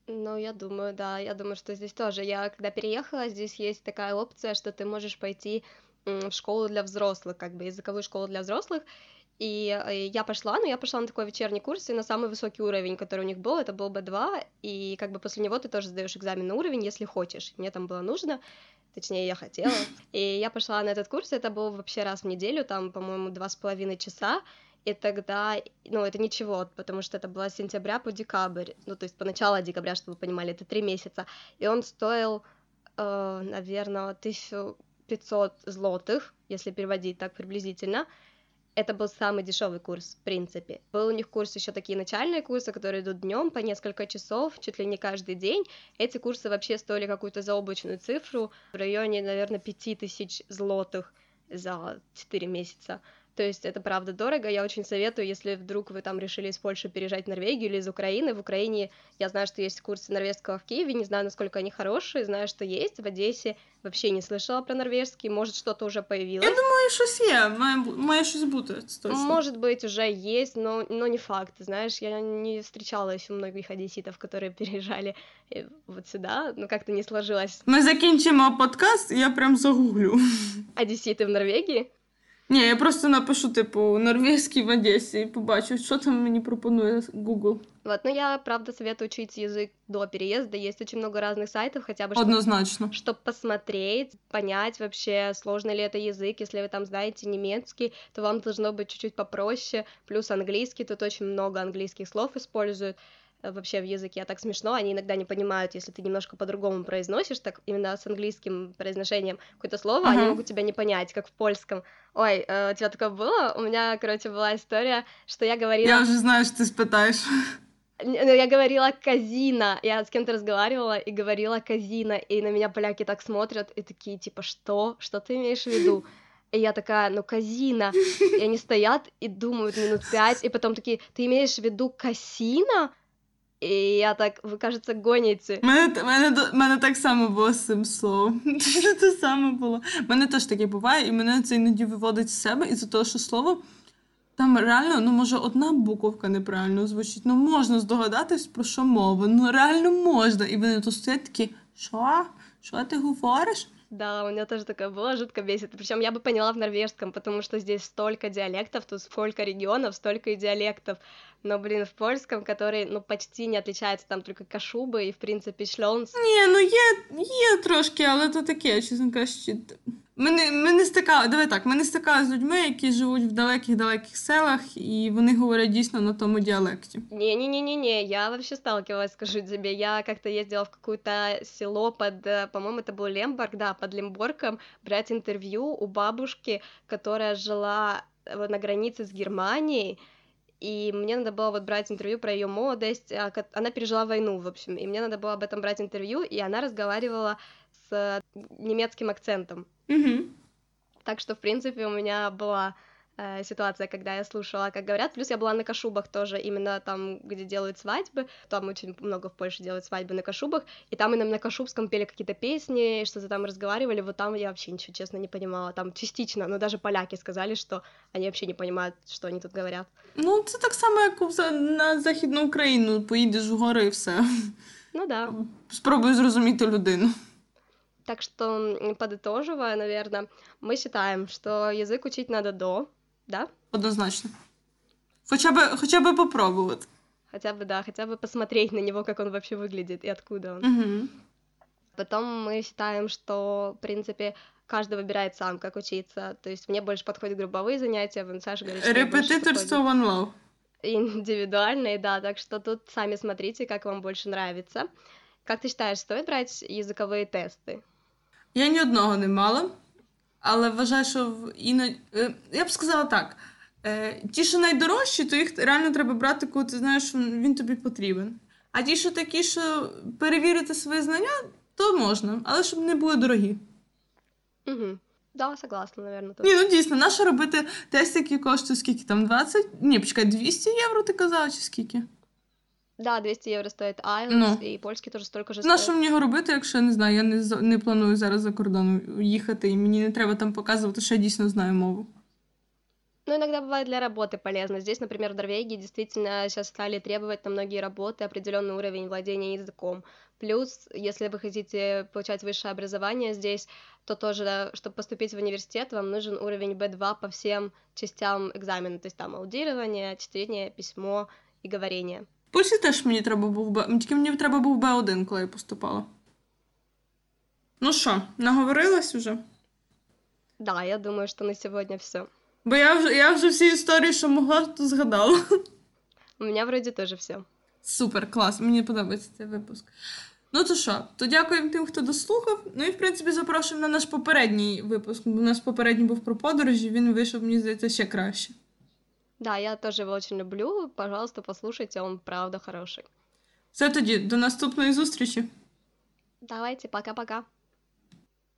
Ну, 0.07 0.37
я 0.37 0.53
думаю, 0.53 0.93
да, 0.93 1.19
я 1.19 1.33
думаю, 1.33 1.55
что 1.55 1.75
здесь 1.75 1.93
тоже. 1.93 2.23
Я 2.23 2.49
когда 2.49 2.71
переехала, 2.71 3.29
здесь 3.29 3.59
есть 3.59 3.83
такая 3.83 4.15
опция, 4.15 4.53
что 4.53 4.71
ты 4.71 4.85
можешь 4.85 5.17
пойти 5.19 5.63
в 6.08 6.32
школу 6.32 6.67
для 6.67 6.84
взрослых, 6.84 7.38
как 7.38 7.54
бы 7.56 7.65
языковую 7.65 8.04
школу 8.04 8.28
для 8.28 8.41
взрослых. 8.41 8.84
И 9.39 9.70
э, 9.86 10.08
я 10.08 10.24
пошла, 10.24 10.58
но 10.58 10.65
я 10.65 10.78
пошла 10.78 11.02
на 11.02 11.08
такой 11.08 11.26
вечерний 11.26 11.60
курс, 11.60 11.89
и 11.89 11.93
на 11.93 12.04
самый 12.04 12.28
высокий 12.30 12.63
уровень, 12.63 12.98
который 12.98 13.22
у 13.22 13.28
них 13.28 13.38
был, 13.38 13.58
это 13.58 13.72
был 13.72 13.91
B2, 13.91 14.46
и 14.63 14.96
как 14.98 15.12
бы 15.12 15.20
после 15.20 15.43
него 15.43 15.60
ты 15.60 15.67
тоже 15.67 15.89
сдаешь 15.89 16.17
экзамен 16.17 16.48
на 16.48 16.56
уровень, 16.56 16.84
если 16.84 17.06
хочешь. 17.06 17.54
Мне 17.58 17.70
там 17.70 17.86
было 17.86 18.02
нужно, 18.02 18.39
точнее, 18.96 19.28
я 19.28 19.36
хотела. 19.36 19.72
И 20.12 20.20
я 20.20 20.50
пошла 20.50 20.82
на 20.82 20.89
этот 20.89 21.08
курс, 21.08 21.34
это 21.34 21.52
был 21.52 21.72
вообще 21.72 22.04
раз 22.04 22.24
в 22.24 22.28
неделю, 22.28 22.65
там, 22.65 22.91
по-моему, 22.91 23.30
два 23.30 23.48
с 23.48 23.56
половиной 23.56 23.98
часа, 23.98 24.41
и 24.86 24.93
тогда, 24.93 25.58
ну, 25.86 26.04
это 26.06 26.17
ничего, 26.17 26.70
потому 26.76 27.02
что 27.02 27.17
это 27.17 27.28
было 27.28 27.50
с 27.50 27.56
сентября 27.56 28.00
по 28.00 28.12
декабрь, 28.12 28.72
ну, 28.86 28.96
то 28.96 29.04
есть 29.04 29.17
по 29.17 29.26
началу 29.26 29.62
декабря, 29.62 29.96
чтобы 29.96 30.13
вы 30.13 30.20
понимали, 30.20 30.52
это 30.52 30.63
три 30.63 30.82
месяца, 30.82 31.26
и 31.60 31.67
он 31.67 31.84
стоил, 31.84 32.41
э, 32.96 33.41
наверное, 33.43 34.13
1500 35.08 35.54
злотых, 35.65 36.34
если 36.50 36.72
переводить 36.72 37.17
так 37.17 37.34
приблизительно, 37.34 38.06
это 38.76 38.93
был 38.93 39.08
самый 39.08 39.43
дешевый 39.43 39.80
курс, 39.80 40.17
в 40.22 40.24
принципе. 40.24 40.82
Был 40.91 41.08
у 41.08 41.12
них 41.12 41.30
курс 41.30 41.56
еще 41.56 41.72
такие 41.72 41.98
начальные 41.98 42.43
курсы, 42.43 42.72
которые 42.72 43.02
идут 43.02 43.22
днем 43.22 43.50
по 43.50 43.58
несколько 43.60 44.06
часов, 44.06 44.60
чуть 44.60 44.78
ли 44.78 44.86
не 44.86 44.98
каждый 44.98 45.34
день. 45.34 45.63
Эти 45.98 46.20
курсы 46.20 46.48
вообще 46.48 46.78
стоили 46.78 47.08
какую-то 47.08 47.41
заоблачную 47.41 47.98
цифру 47.98 48.52
в 48.72 48.76
районе, 48.76 49.24
наверное, 49.24 49.58
5000 49.58 50.43
злотых 50.50 51.12
за 51.50 52.00
4 52.13 52.46
месяца. 52.46 53.02
То 53.37 53.42
есть 53.42 53.64
это 53.64 53.81
правда 53.81 54.12
дорого. 54.12 54.48
Я 54.48 54.62
очень 54.62 54.85
советую, 54.85 55.26
если 55.26 55.55
вдруг 55.55 55.90
вы 55.90 56.02
там 56.02 56.18
решили 56.18 56.48
из 56.48 56.59
Польши 56.59 56.88
переезжать 56.90 57.24
в 57.24 57.28
Норвегию 57.28 57.70
или 57.70 57.78
из 57.78 57.88
Украины. 57.88 58.35
В 58.35 58.40
Украине 58.40 58.90
я 59.18 59.28
знаю, 59.31 59.46
что 59.46 59.62
есть 59.62 59.81
курсы 59.81 60.12
норвежского 60.12 60.59
в 60.59 60.64
Киеве, 60.64 60.92
не 60.92 61.05
знаю, 61.05 61.24
насколько 61.24 61.59
они 61.59 61.70
хорошие, 61.70 62.26
знаю, 62.26 62.46
что 62.46 62.64
есть. 62.64 63.00
В 63.00 63.07
Одессе 63.07 63.57
вообще 63.83 64.11
не 64.11 64.20
слышала 64.20 64.61
про 64.61 64.74
норвежский, 64.74 65.31
может, 65.31 65.55
что-то 65.55 65.87
уже 65.87 66.02
появилось. 66.02 66.44
Я 66.44 66.55
думаю, 66.55 66.90
щось 66.90 67.20
є, 67.20 67.48
має, 67.48 67.76
має 67.76 68.24
щось 68.24 68.44
бути, 68.44 68.74
точно. 68.74 69.14
Может 69.14 69.57
быть, 69.57 69.85
уже 69.85 70.12
есть, 70.12 70.57
но, 70.57 70.85
но 70.90 71.07
не 71.07 71.18
факт, 71.18 71.55
знаешь, 71.59 72.02
я 72.02 72.20
не 72.20 72.61
встречала 72.61 73.14
еще 73.14 73.33
многих 73.33 73.70
одесситов, 73.70 74.18
которые 74.18 74.50
переезжали 74.50 75.14
э, 75.50 75.64
вот 75.87 76.07
сюда, 76.07 76.52
но 76.57 76.68
как-то 76.68 76.92
не 76.92 77.02
сложилось. 77.02 77.62
Мы 77.66 77.83
закінчимо 77.83 78.59
подкаст, 78.59 79.11
я 79.11 79.31
прям 79.31 79.57
загуглю. 79.57 80.20
Одесситы 80.74 81.24
в 81.24 81.28
Норвегии? 81.28 81.90
Ні, 82.49 82.60
я 82.60 82.75
просто 82.75 83.10
напишу, 83.10 83.49
типу, 83.49 83.97
норвежский 83.97 84.63
в 84.63 84.69
Одессе 84.69 85.21
и 85.21 85.25
побачу, 85.25 85.77
что 85.77 85.97
там 85.97 86.23
мне 86.23 86.41
пропонує 86.41 87.01
Google. 87.13 87.62
Вот, 87.83 88.03
но 88.03 88.12
я, 88.12 88.38
правда, 88.38 88.73
советую 88.73 89.07
учить 89.07 89.38
язык 89.38 89.71
до 89.88 90.07
переезда. 90.07 90.57
Есть 90.57 90.81
очень 90.81 90.99
много 90.99 91.21
разных 91.21 91.49
сайтов, 91.49 91.83
хотя 91.86 92.07
бы... 92.07 92.15
Чтобы, 92.15 92.31
Однозначно. 92.31 92.91
Чтобы 92.91 93.19
посмотреть, 93.23 94.12
понять 94.29 94.79
вообще, 94.79 95.31
сложный 95.33 95.75
ли 95.75 95.83
это 95.83 95.97
язык. 95.97 96.41
Если 96.41 96.62
вы 96.62 96.67
там 96.67 96.86
знаете 96.86 97.29
немецкий, 97.29 97.93
то 98.13 98.21
вам 98.21 98.39
должно 98.39 98.73
быть 98.73 98.89
чуть-чуть 98.89 99.15
попроще. 99.15 99.86
Плюс 100.05 100.31
английский, 100.31 100.83
тут 100.83 101.01
очень 101.01 101.27
много 101.27 101.62
английских 101.62 102.10
слов 102.10 102.36
используют. 102.36 102.97
Э, 103.43 103.52
вообще 103.52 103.82
в 103.82 103.86
языке 103.86 104.26
так 104.26 104.39
смешно, 104.39 104.73
они 104.73 104.93
иногда 104.93 105.15
не 105.15 105.26
понимают, 105.26 105.76
если 105.76 105.91
ты 105.91 106.02
немножко 106.02 106.36
по-другому 106.38 106.84
произносишь, 106.84 107.39
так 107.39 107.62
именно 107.65 107.95
с 107.97 108.08
английским 108.08 108.73
произношением 108.78 109.39
какое-то 109.54 109.78
слово, 109.78 110.10
они 110.10 110.21
Ага. 110.21 110.30
могут 110.30 110.45
тебя 110.45 110.62
не 110.62 110.73
понять, 110.73 111.13
как 111.13 111.28
в 111.28 111.32
польском. 111.32 111.84
Ой, 112.13 112.45
э, 112.47 112.71
у 112.71 112.76
тебя 112.76 112.89
такое 112.89 113.10
было? 113.10 113.54
У 113.58 113.62
меня, 113.62 113.97
короче, 113.97 114.30
была 114.30 114.56
история, 114.56 115.06
что 115.26 115.45
я 115.45 115.54
Я 115.54 115.60
говорила, 115.60 116.02
вже 116.02 116.17
знаю, 116.17 116.45
що 116.45 116.56
ти 116.58 116.65
спитаєш. 116.65 117.26
Н- 118.00 118.12
ну, 118.26 118.34
я 118.36 118.47
говорила 118.47 118.91
казина, 118.91 119.80
я 119.84 120.00
с 120.02 120.10
кем-то 120.10 120.32
разговаривала 120.34 120.97
и 120.97 121.12
говорила 121.12 121.60
казина, 121.60 122.13
и 122.13 122.41
на 122.41 122.52
меня 122.52 122.69
поляки 122.69 123.04
так 123.04 123.21
смотрят 123.21 123.71
и 123.76 123.82
такие, 123.82 124.17
типа, 124.19 124.41
что? 124.43 124.95
Что 125.00 125.19
ты 125.19 125.34
имеешь 125.36 125.63
в 125.63 125.71
виду? 125.71 126.06
И 126.52 126.60
я 126.60 126.73
такая, 126.73 127.10
ну, 127.10 127.23
казина. 127.23 127.91
И 128.39 128.43
они 128.43 128.58
стоят 128.58 129.10
и 129.19 129.28
думают 129.28 129.78
минут 129.78 130.02
пять, 130.12 130.43
и 130.43 130.50
потом 130.50 130.76
такие, 130.76 131.00
ты 131.15 131.26
имеешь 131.26 131.56
в 131.56 131.63
виду 131.63 131.89
касина? 131.89 132.91
И 133.60 133.98
я 133.98 134.13
так, 134.13 134.39
вы, 134.43 134.58
кажется, 134.58 134.93
гоните. 134.93 135.60
Мене, 135.63 136.04
мене, 136.04 136.38
мене 136.54 136.78
так 136.78 136.98
само 136.98 137.30
було 137.30 137.54
з 137.54 137.60
цим 137.60 137.86
словом. 137.86 138.39
Те 139.00 139.12
саме 139.12 139.52
було. 139.52 139.82
Мене 140.08 140.28
теж 140.28 140.46
таке 140.46 140.65
буває, 140.65 141.08
і 141.08 141.12
мене 141.12 141.41
це 141.41 141.56
іноді 141.56 141.86
виводить 141.86 142.30
з 142.30 142.41
себе 142.41 142.67
із-за 142.67 142.88
того, 142.88 143.04
що 143.04 143.20
слово 143.20 143.62
там 144.36 144.58
реально, 144.58 145.02
ну 145.02 145.12
може, 145.12 145.38
одна 145.38 145.72
буковка 145.72 146.30
неправильно 146.30 146.88
звучить. 146.88 147.26
Ну 147.26 147.36
можна 147.36 147.80
здогадатись, 147.80 148.48
про 148.48 148.63
що 148.63 148.84
мова. 148.84 149.28
Ну 149.28 149.52
реально 149.52 149.91
можна. 149.91 150.46
І 150.46 150.58
вони 150.58 150.82
тут 150.82 150.93
стоять 150.93 151.24
такі, 151.24 151.50
що? 151.76 152.26
Що 152.62 152.84
ти 152.84 152.98
говориш? 152.98 153.67
Да, 153.90 154.24
у 154.24 154.31
меня 154.31 154.46
тоже 154.46 154.64
такое 154.64 154.88
было, 154.88 155.16
жутко 155.16 155.42
бесит. 155.42 155.70
Причем 155.76 156.00
я 156.00 156.11
бы 156.11 156.20
поняла 156.20 156.52
в 156.52 156.57
норвежском, 156.57 157.12
потому 157.12 157.42
что 157.42 157.59
здесь 157.59 157.83
столько 157.85 158.31
диалектов, 158.31 158.87
тут 158.87 159.02
сколько 159.02 159.44
регионов, 159.44 159.94
столько 159.94 160.31
и 160.31 160.37
диалектов. 160.37 160.96
Но, 161.42 161.59
блин, 161.59 161.85
в 161.85 161.90
польском, 161.90 162.42
который, 162.42 162.87
ну, 162.87 163.02
почти 163.02 163.46
не 163.46 163.59
отличается, 163.59 164.07
там 164.09 164.22
только 164.22 164.44
кашубы 164.44 165.05
и, 165.05 165.12
в 165.12 165.16
принципе, 165.16 165.64
шлёнс. 165.64 166.14
Ні, 166.14 166.46
ну 166.46 166.59
є, 166.59 167.22
є 167.24 167.62
трошки, 167.62 168.02
але 168.05 168.28
то 168.28 168.42
таке, 168.42 168.83
чесно 168.83 169.12
кажучи. 169.12 169.57
Ми 170.16 170.31
не, 170.31 170.50
ми 170.52 170.72
не 170.72 170.85
стикали, 170.85 171.28
давай 171.28 171.46
так, 171.46 171.66
ми 171.66 171.74
не 171.74 171.85
стикали 171.85 172.24
з 172.26 172.31
людьми, 172.31 172.61
які 172.61 172.92
живуть 172.92 173.22
в 173.22 173.33
далеких-далеких 173.33 174.16
селах, 174.16 174.76
і 174.76 175.11
вони 175.11 175.37
говорять 175.37 175.70
дійсно 175.70 176.00
на 176.00 176.12
тому 176.12 176.40
діалекті. 176.40 177.00
Не-не-не-не-не, 177.11 178.02
я 178.02 178.28
вообще 178.31 178.57
сталкивалась, 178.57 179.12
скажу 179.12 179.42
тебе. 179.42 179.72
Я 179.72 180.02
как-то 180.02 180.28
ездила 180.28 180.62
в 180.64 180.70
какое-то 180.70 181.11
село 181.44 181.92
под, 181.92 182.26
э, 182.26 182.46
по-моему, 182.52 182.78
это 182.81 182.92
был 182.94 183.07
Лемборг, 183.07 183.57
да, 183.57 183.74
под 183.74 183.94
Лемборгом, 183.94 184.59
брать 184.85 185.11
интервью 185.12 185.64
у 185.64 185.87
бабушки, 185.87 186.61
которая 186.87 187.35
жила 187.35 188.05
э, 188.26 188.37
вот 188.37 188.50
на 188.50 188.59
границе 188.59 189.05
с 189.05 189.12
Германией, 189.12 189.98
и 190.61 190.92
мне 190.94 191.16
надо 191.16 191.33
было 191.33 191.50
вот 191.50 191.62
брать 191.62 191.90
интервью 191.90 192.18
про 192.18 192.33
ее 192.33 192.46
молодость. 192.46 193.12
а, 193.12 193.31
ко- 193.31 193.46
Она 193.52 193.70
пережила 193.70 194.05
войну, 194.05 194.38
в 194.38 194.46
общем, 194.46 194.76
и 194.76 194.87
мне 194.87 195.00
надо 195.00 195.18
было 195.18 195.33
об 195.33 195.42
этом 195.42 195.61
брать 195.61 195.81
интервью, 195.81 196.22
и 196.22 196.38
она 196.38 196.61
разговаривала 196.61 197.37
с 197.88 197.92
э, 197.92 198.20
немецким 198.59 199.09
акцентом. 199.11 199.66
Угу. 199.88 200.24
Так 201.05 201.20
что, 201.20 201.35
в 201.35 201.38
принципе, 201.38 201.87
у 201.87 201.90
меня 201.90 202.31
была 202.31 202.74
э, 203.18 203.44
ситуация, 203.44 203.87
когда 203.88 204.14
я 204.16 204.24
слушала, 204.24 204.70
как 204.70 204.85
говорят. 204.85 205.12
Плюс 205.14 205.31
я 205.31 205.37
была 205.37 205.52
на 205.55 205.64
Кашубах 205.64 206.09
тоже, 206.09 206.38
именно 206.40 206.81
там, 206.81 207.18
где 207.24 207.44
делают 207.44 207.78
свадьбы. 207.78 208.26
Там 208.48 208.68
очень 208.68 208.94
много 209.00 209.28
в 209.28 209.33
Польше 209.33 209.62
делают 209.64 209.85
свадьбы 209.85 210.14
на 210.14 210.22
Кашубах. 210.22 210.62
И 210.92 210.96
там 210.96 211.12
именно 211.14 211.31
на 211.31 211.38
Кашубском 211.38 211.88
пели 211.88 212.05
какие-то 212.05 212.35
песни, 212.35 213.05
что-то 213.05 213.28
там 213.28 213.44
разговаривали. 213.44 214.00
Вот 214.00 214.16
там 214.16 214.35
я 214.35 214.48
вообще 214.48 214.72
ничего, 214.72 214.94
честно, 214.94 215.18
не 215.18 215.28
понимала. 215.28 215.72
Там 215.72 215.92
частично, 215.92 216.48
но 216.48 216.59
даже 216.59 216.78
поляки 216.78 217.16
сказали, 217.16 217.55
что 217.57 217.83
они 218.14 218.24
вообще 218.26 218.46
не 218.46 218.55
понимают, 218.55 218.94
что 219.09 219.28
они 219.28 219.40
тут 219.40 219.52
говорят. 219.57 219.87
Ну, 220.16 220.42
це 220.42 220.59
так 220.59 220.74
само, 220.74 221.00
як 221.00 221.22
у 221.22 221.31
за- 221.31 221.50
на 221.50 222.00
Західну 222.00 222.46
Україну. 222.46 223.02
Поїдеш 223.02 223.48
в 223.48 223.57
гори 223.57 223.85
і 223.85 223.88
все. 223.88 224.24
Ну 224.94 225.07
да. 225.07 225.33
Спробуй 225.70 226.14
зрозуміти 226.14 226.66
людину. 226.66 227.11
Так 228.08 228.22
что, 228.22 228.96
подытоживая, 228.98 229.76
наверное, 229.76 230.28
мы 230.62 230.78
считаем, 230.78 231.28
что 231.28 231.72
язык 231.72 232.06
учить 232.06 232.30
надо 232.30 232.52
до, 232.54 232.89
да? 233.28 233.50
Однозначно. 233.72 234.30
Хоча 235.30 235.52
б, 235.52 235.78
хоча 235.78 236.00
б 236.00 236.15
попробувати. 236.15 236.88
Хотя 237.32 237.54
бы, 237.54 237.65
да, 237.65 237.84
хотя 237.84 238.06
бы 238.06 238.15
посмотреть 238.15 238.72
на 238.72 238.80
него, 238.80 239.04
как 239.04 239.20
он 239.20 239.30
вообще 239.30 239.58
выглядит 239.58 240.06
и 240.06 240.10
откуда 240.10 240.56
он. 240.56 240.65
Угу. 240.65 241.08
Потом 241.98 242.24
мы 242.46 242.62
считаем, 242.62 243.10
что, 243.10 243.76
в 243.78 243.82
принципе, 243.82 244.34
каждый 244.67 244.96
выбирает 244.96 245.36
сам, 245.36 245.60
как 245.60 245.76
учиться. 245.76 246.38
То 246.41 246.50
есть 246.50 246.70
мне 246.70 246.82
больше 246.82 247.04
подходят 247.04 247.38
групповые 247.38 247.78
занятия, 247.78 248.24
вон 248.24 248.39
Саша 248.39 248.63
говорит, 248.63 248.84
что 248.84 248.93
Репетиторство 248.93 249.78
one 249.80 250.04
love. 250.04 250.30
индивидуальные, 250.82 251.98
да, 251.98 252.22
так 252.22 252.38
что 252.38 252.60
тут 252.60 252.80
сами 252.88 253.17
смотрите, 253.17 253.65
как 253.65 253.84
вам 253.84 254.02
больше 254.02 254.30
нравится. 254.30 254.88
Как 255.43 255.60
ты 255.60 255.67
считаешь, 255.67 256.00
стоит 256.00 256.26
брать 256.26 256.62
языковые 256.62 257.26
тесты? 257.26 257.82
Я 258.55 258.67
ні 258.67 258.81
одного 258.81 259.17
не 259.17 259.27
мала, 259.27 259.69
але 260.39 260.69
вважаю, 260.69 261.05
що 261.05 261.38
іноді. 261.55 261.99
е, 262.15 262.33
Я 262.51 262.65
б 262.65 262.69
сказала 262.71 263.03
так: 263.03 263.38
е, 263.86 264.21
ті, 264.33 264.43
що 264.43 264.60
найдорожчі, 264.60 265.25
то 265.25 265.36
їх 265.36 265.57
реально 265.60 265.91
треба 265.91 266.13
брати, 266.13 266.47
коли 266.47 266.65
ти 266.65 266.77
знаєш, 266.77 267.03
що 267.03 267.17
він 267.17 267.55
тобі 267.55 267.75
потрібен. 267.75 268.39
А 268.71 268.81
ті, 268.81 268.95
що 268.95 269.12
такі, 269.12 269.43
що 269.43 269.89
перевірити 270.19 270.73
свої 270.73 271.01
знання, 271.01 271.29
то 271.75 271.97
можна, 271.97 272.41
але 272.43 272.63
щоб 272.63 272.79
не 272.79 272.95
були 272.95 273.15
дорогі. 273.15 273.55
Угу. 274.67 274.97
Да, 275.33 275.57
согласна, 275.57 276.03
наверное, 276.03 276.36
Ні, 276.43 276.53
ну 276.55 276.69
дійсно, 276.69 276.95
нащо 276.95 277.25
робити 277.25 277.67
тест, 277.89 278.15
який 278.15 278.38
коштує 278.38 278.77
скільки 278.77 279.03
там 279.03 279.25
20? 279.25 279.67
Ні, 279.81 279.99
почекай, 279.99 280.25
200 280.25 280.69
євро 280.69 281.03
ти 281.03 281.13
казала, 281.13 281.49
чи 281.49 281.57
скільки? 281.62 282.03
Да, 282.98 283.20
200 283.20 283.48
евро 283.50 283.68
стоит 283.70 284.00
IELTS, 284.00 284.31
Ну. 284.31 284.59
и 284.62 284.78
польский 284.78 285.11
тоже 285.12 285.24
столько 285.24 285.55
же 285.55 285.62
Нащо 285.62 285.83
стоит. 285.85 285.96
мені 285.96 286.07
його 286.07 286.20
робити, 286.20 286.52
якщо 286.52 286.78
я 286.78 286.85
не 286.85 286.92
знаю, 286.92 287.16
я 287.16 287.22
не, 287.22 287.42
за- 287.42 287.61
не 287.61 287.78
планую 287.78 288.16
зараз 288.16 288.40
за 288.40 288.52
кордон 288.52 289.00
їхати, 289.20 289.68
і 289.68 289.76
мені 289.76 290.00
не 290.00 290.11
треба 290.11 290.35
там 290.35 290.52
показувати, 290.52 291.00
що 291.00 291.14
я 291.14 291.20
дійсно 291.20 291.48
знаю 291.48 291.72
мову. 291.74 292.07
Ну, 293.26 293.35
иногда 293.35 293.61
бывает 293.61 293.85
для 293.87 294.00
работы 294.00 294.37
полезно. 294.37 294.81
Здесь, 294.81 295.00
например, 295.00 295.33
в 295.33 295.37
Норвегии 295.37 295.76
действительно 295.76 296.48
сейчас 296.48 296.68
стали 296.68 296.98
требовать 296.98 297.44
на 297.44 297.50
многие 297.50 297.81
работы 297.81 298.24
определенный 298.24 298.72
уровень 298.76 299.07
владения 299.09 299.55
языком. 299.55 300.02
Плюс, 300.38 300.88
если 300.92 301.28
вы 301.28 301.38
хотите 301.38 302.09
получать 302.12 302.42
высшее 302.42 302.72
образование 302.72 303.33
здесь, 303.35 303.68
то 304.05 304.16
тоже, 304.16 304.70
чтобы 304.74 304.94
поступить 304.96 305.33
в 305.35 305.37
университет, 305.37 305.92
вам 305.92 306.11
нужен 306.11 306.37
уровень 306.37 306.72
B2 306.72 307.14
по 307.20 307.28
всем 307.28 307.70
частям 307.94 308.50
экзамена. 308.55 308.98
То 308.98 309.07
есть 309.07 309.16
там 309.16 309.37
аудирование, 309.37 310.16
чтение, 310.16 310.70
письмо 310.70 311.28
и 311.62 311.68
говорение. 311.68 312.24
Польщі 312.51 312.77
теж 312.77 313.05
мені 313.05 313.21
треба 313.21 313.47
був 313.47 313.71
Б. 313.71 313.99
Тільки 313.99 314.15
мені 314.15 314.36
треба 314.36 314.60
був 314.60 314.77
Б1, 314.83 315.25
коли 315.25 315.41
я 315.41 315.47
поступала. 315.47 316.05
Ну 317.81 317.93
що, 317.93 318.21
наговорилась 318.38 319.15
уже? 319.15 319.38
Да, 320.60 320.83
я 320.83 320.97
думаю, 320.97 321.27
что 321.27 321.45
на 321.45 321.55
сегодня 321.55 321.97
все. 321.97 322.25
Бо 322.65 322.75
я 322.75 322.93
вже, 322.95 323.15
я 323.15 323.31
вже 323.31 323.47
всі 323.49 323.67
історії, 323.67 324.13
що 324.13 324.29
могла, 324.29 324.65
то 324.65 324.88
згадала. 324.88 325.39
У 326.39 326.43
меня 326.43 326.65
вроде 326.65 326.91
тоже 326.91 327.15
все. 327.15 327.38
Супер, 327.81 328.31
клас, 328.31 328.60
мені 328.60 328.83
подобається 328.83 329.29
цей 329.38 329.45
випуск. 329.45 329.86
Ну 330.53 330.63
то 330.63 330.75
що, 330.75 331.07
то 331.15 331.25
дякуємо 331.25 331.69
тим, 331.69 331.86
хто 331.86 332.01
дослухав. 332.01 332.63
Ну 332.75 332.83
і 332.83 332.91
в 332.91 332.97
принципі 332.97 333.31
запрошуємо 333.31 333.88
на 333.88 333.93
наш 333.93 334.05
попередній 334.05 334.81
випуск. 334.81 335.21
Бо 335.25 335.39
у 335.39 335.41
нас 335.43 335.60
попередній 335.60 336.03
був 336.03 336.19
про 336.19 336.36
подорожі, 336.36 336.89
він 336.89 337.13
вийшов, 337.13 337.43
мені 337.43 337.60
здається, 337.60 337.89
ще 337.89 338.05
краще. 338.05 338.53
Да, 339.38 339.57
я 339.57 339.76
тоже 339.76 340.02
его 340.02 340.12
очень 340.12 340.38
люблю. 340.38 340.88
Пожалуйста, 340.88 341.42
послушайте, 341.42 342.00
он 342.00 342.18
правда 342.18 342.59
хороший. 342.59 343.05
Все 343.72 343.90
тоді, 343.90 344.18
до 344.18 344.37
наступної 344.37 344.92
зустрічі. 344.92 345.44
Давайте, 346.40 346.88
пока-пока. 346.88 347.42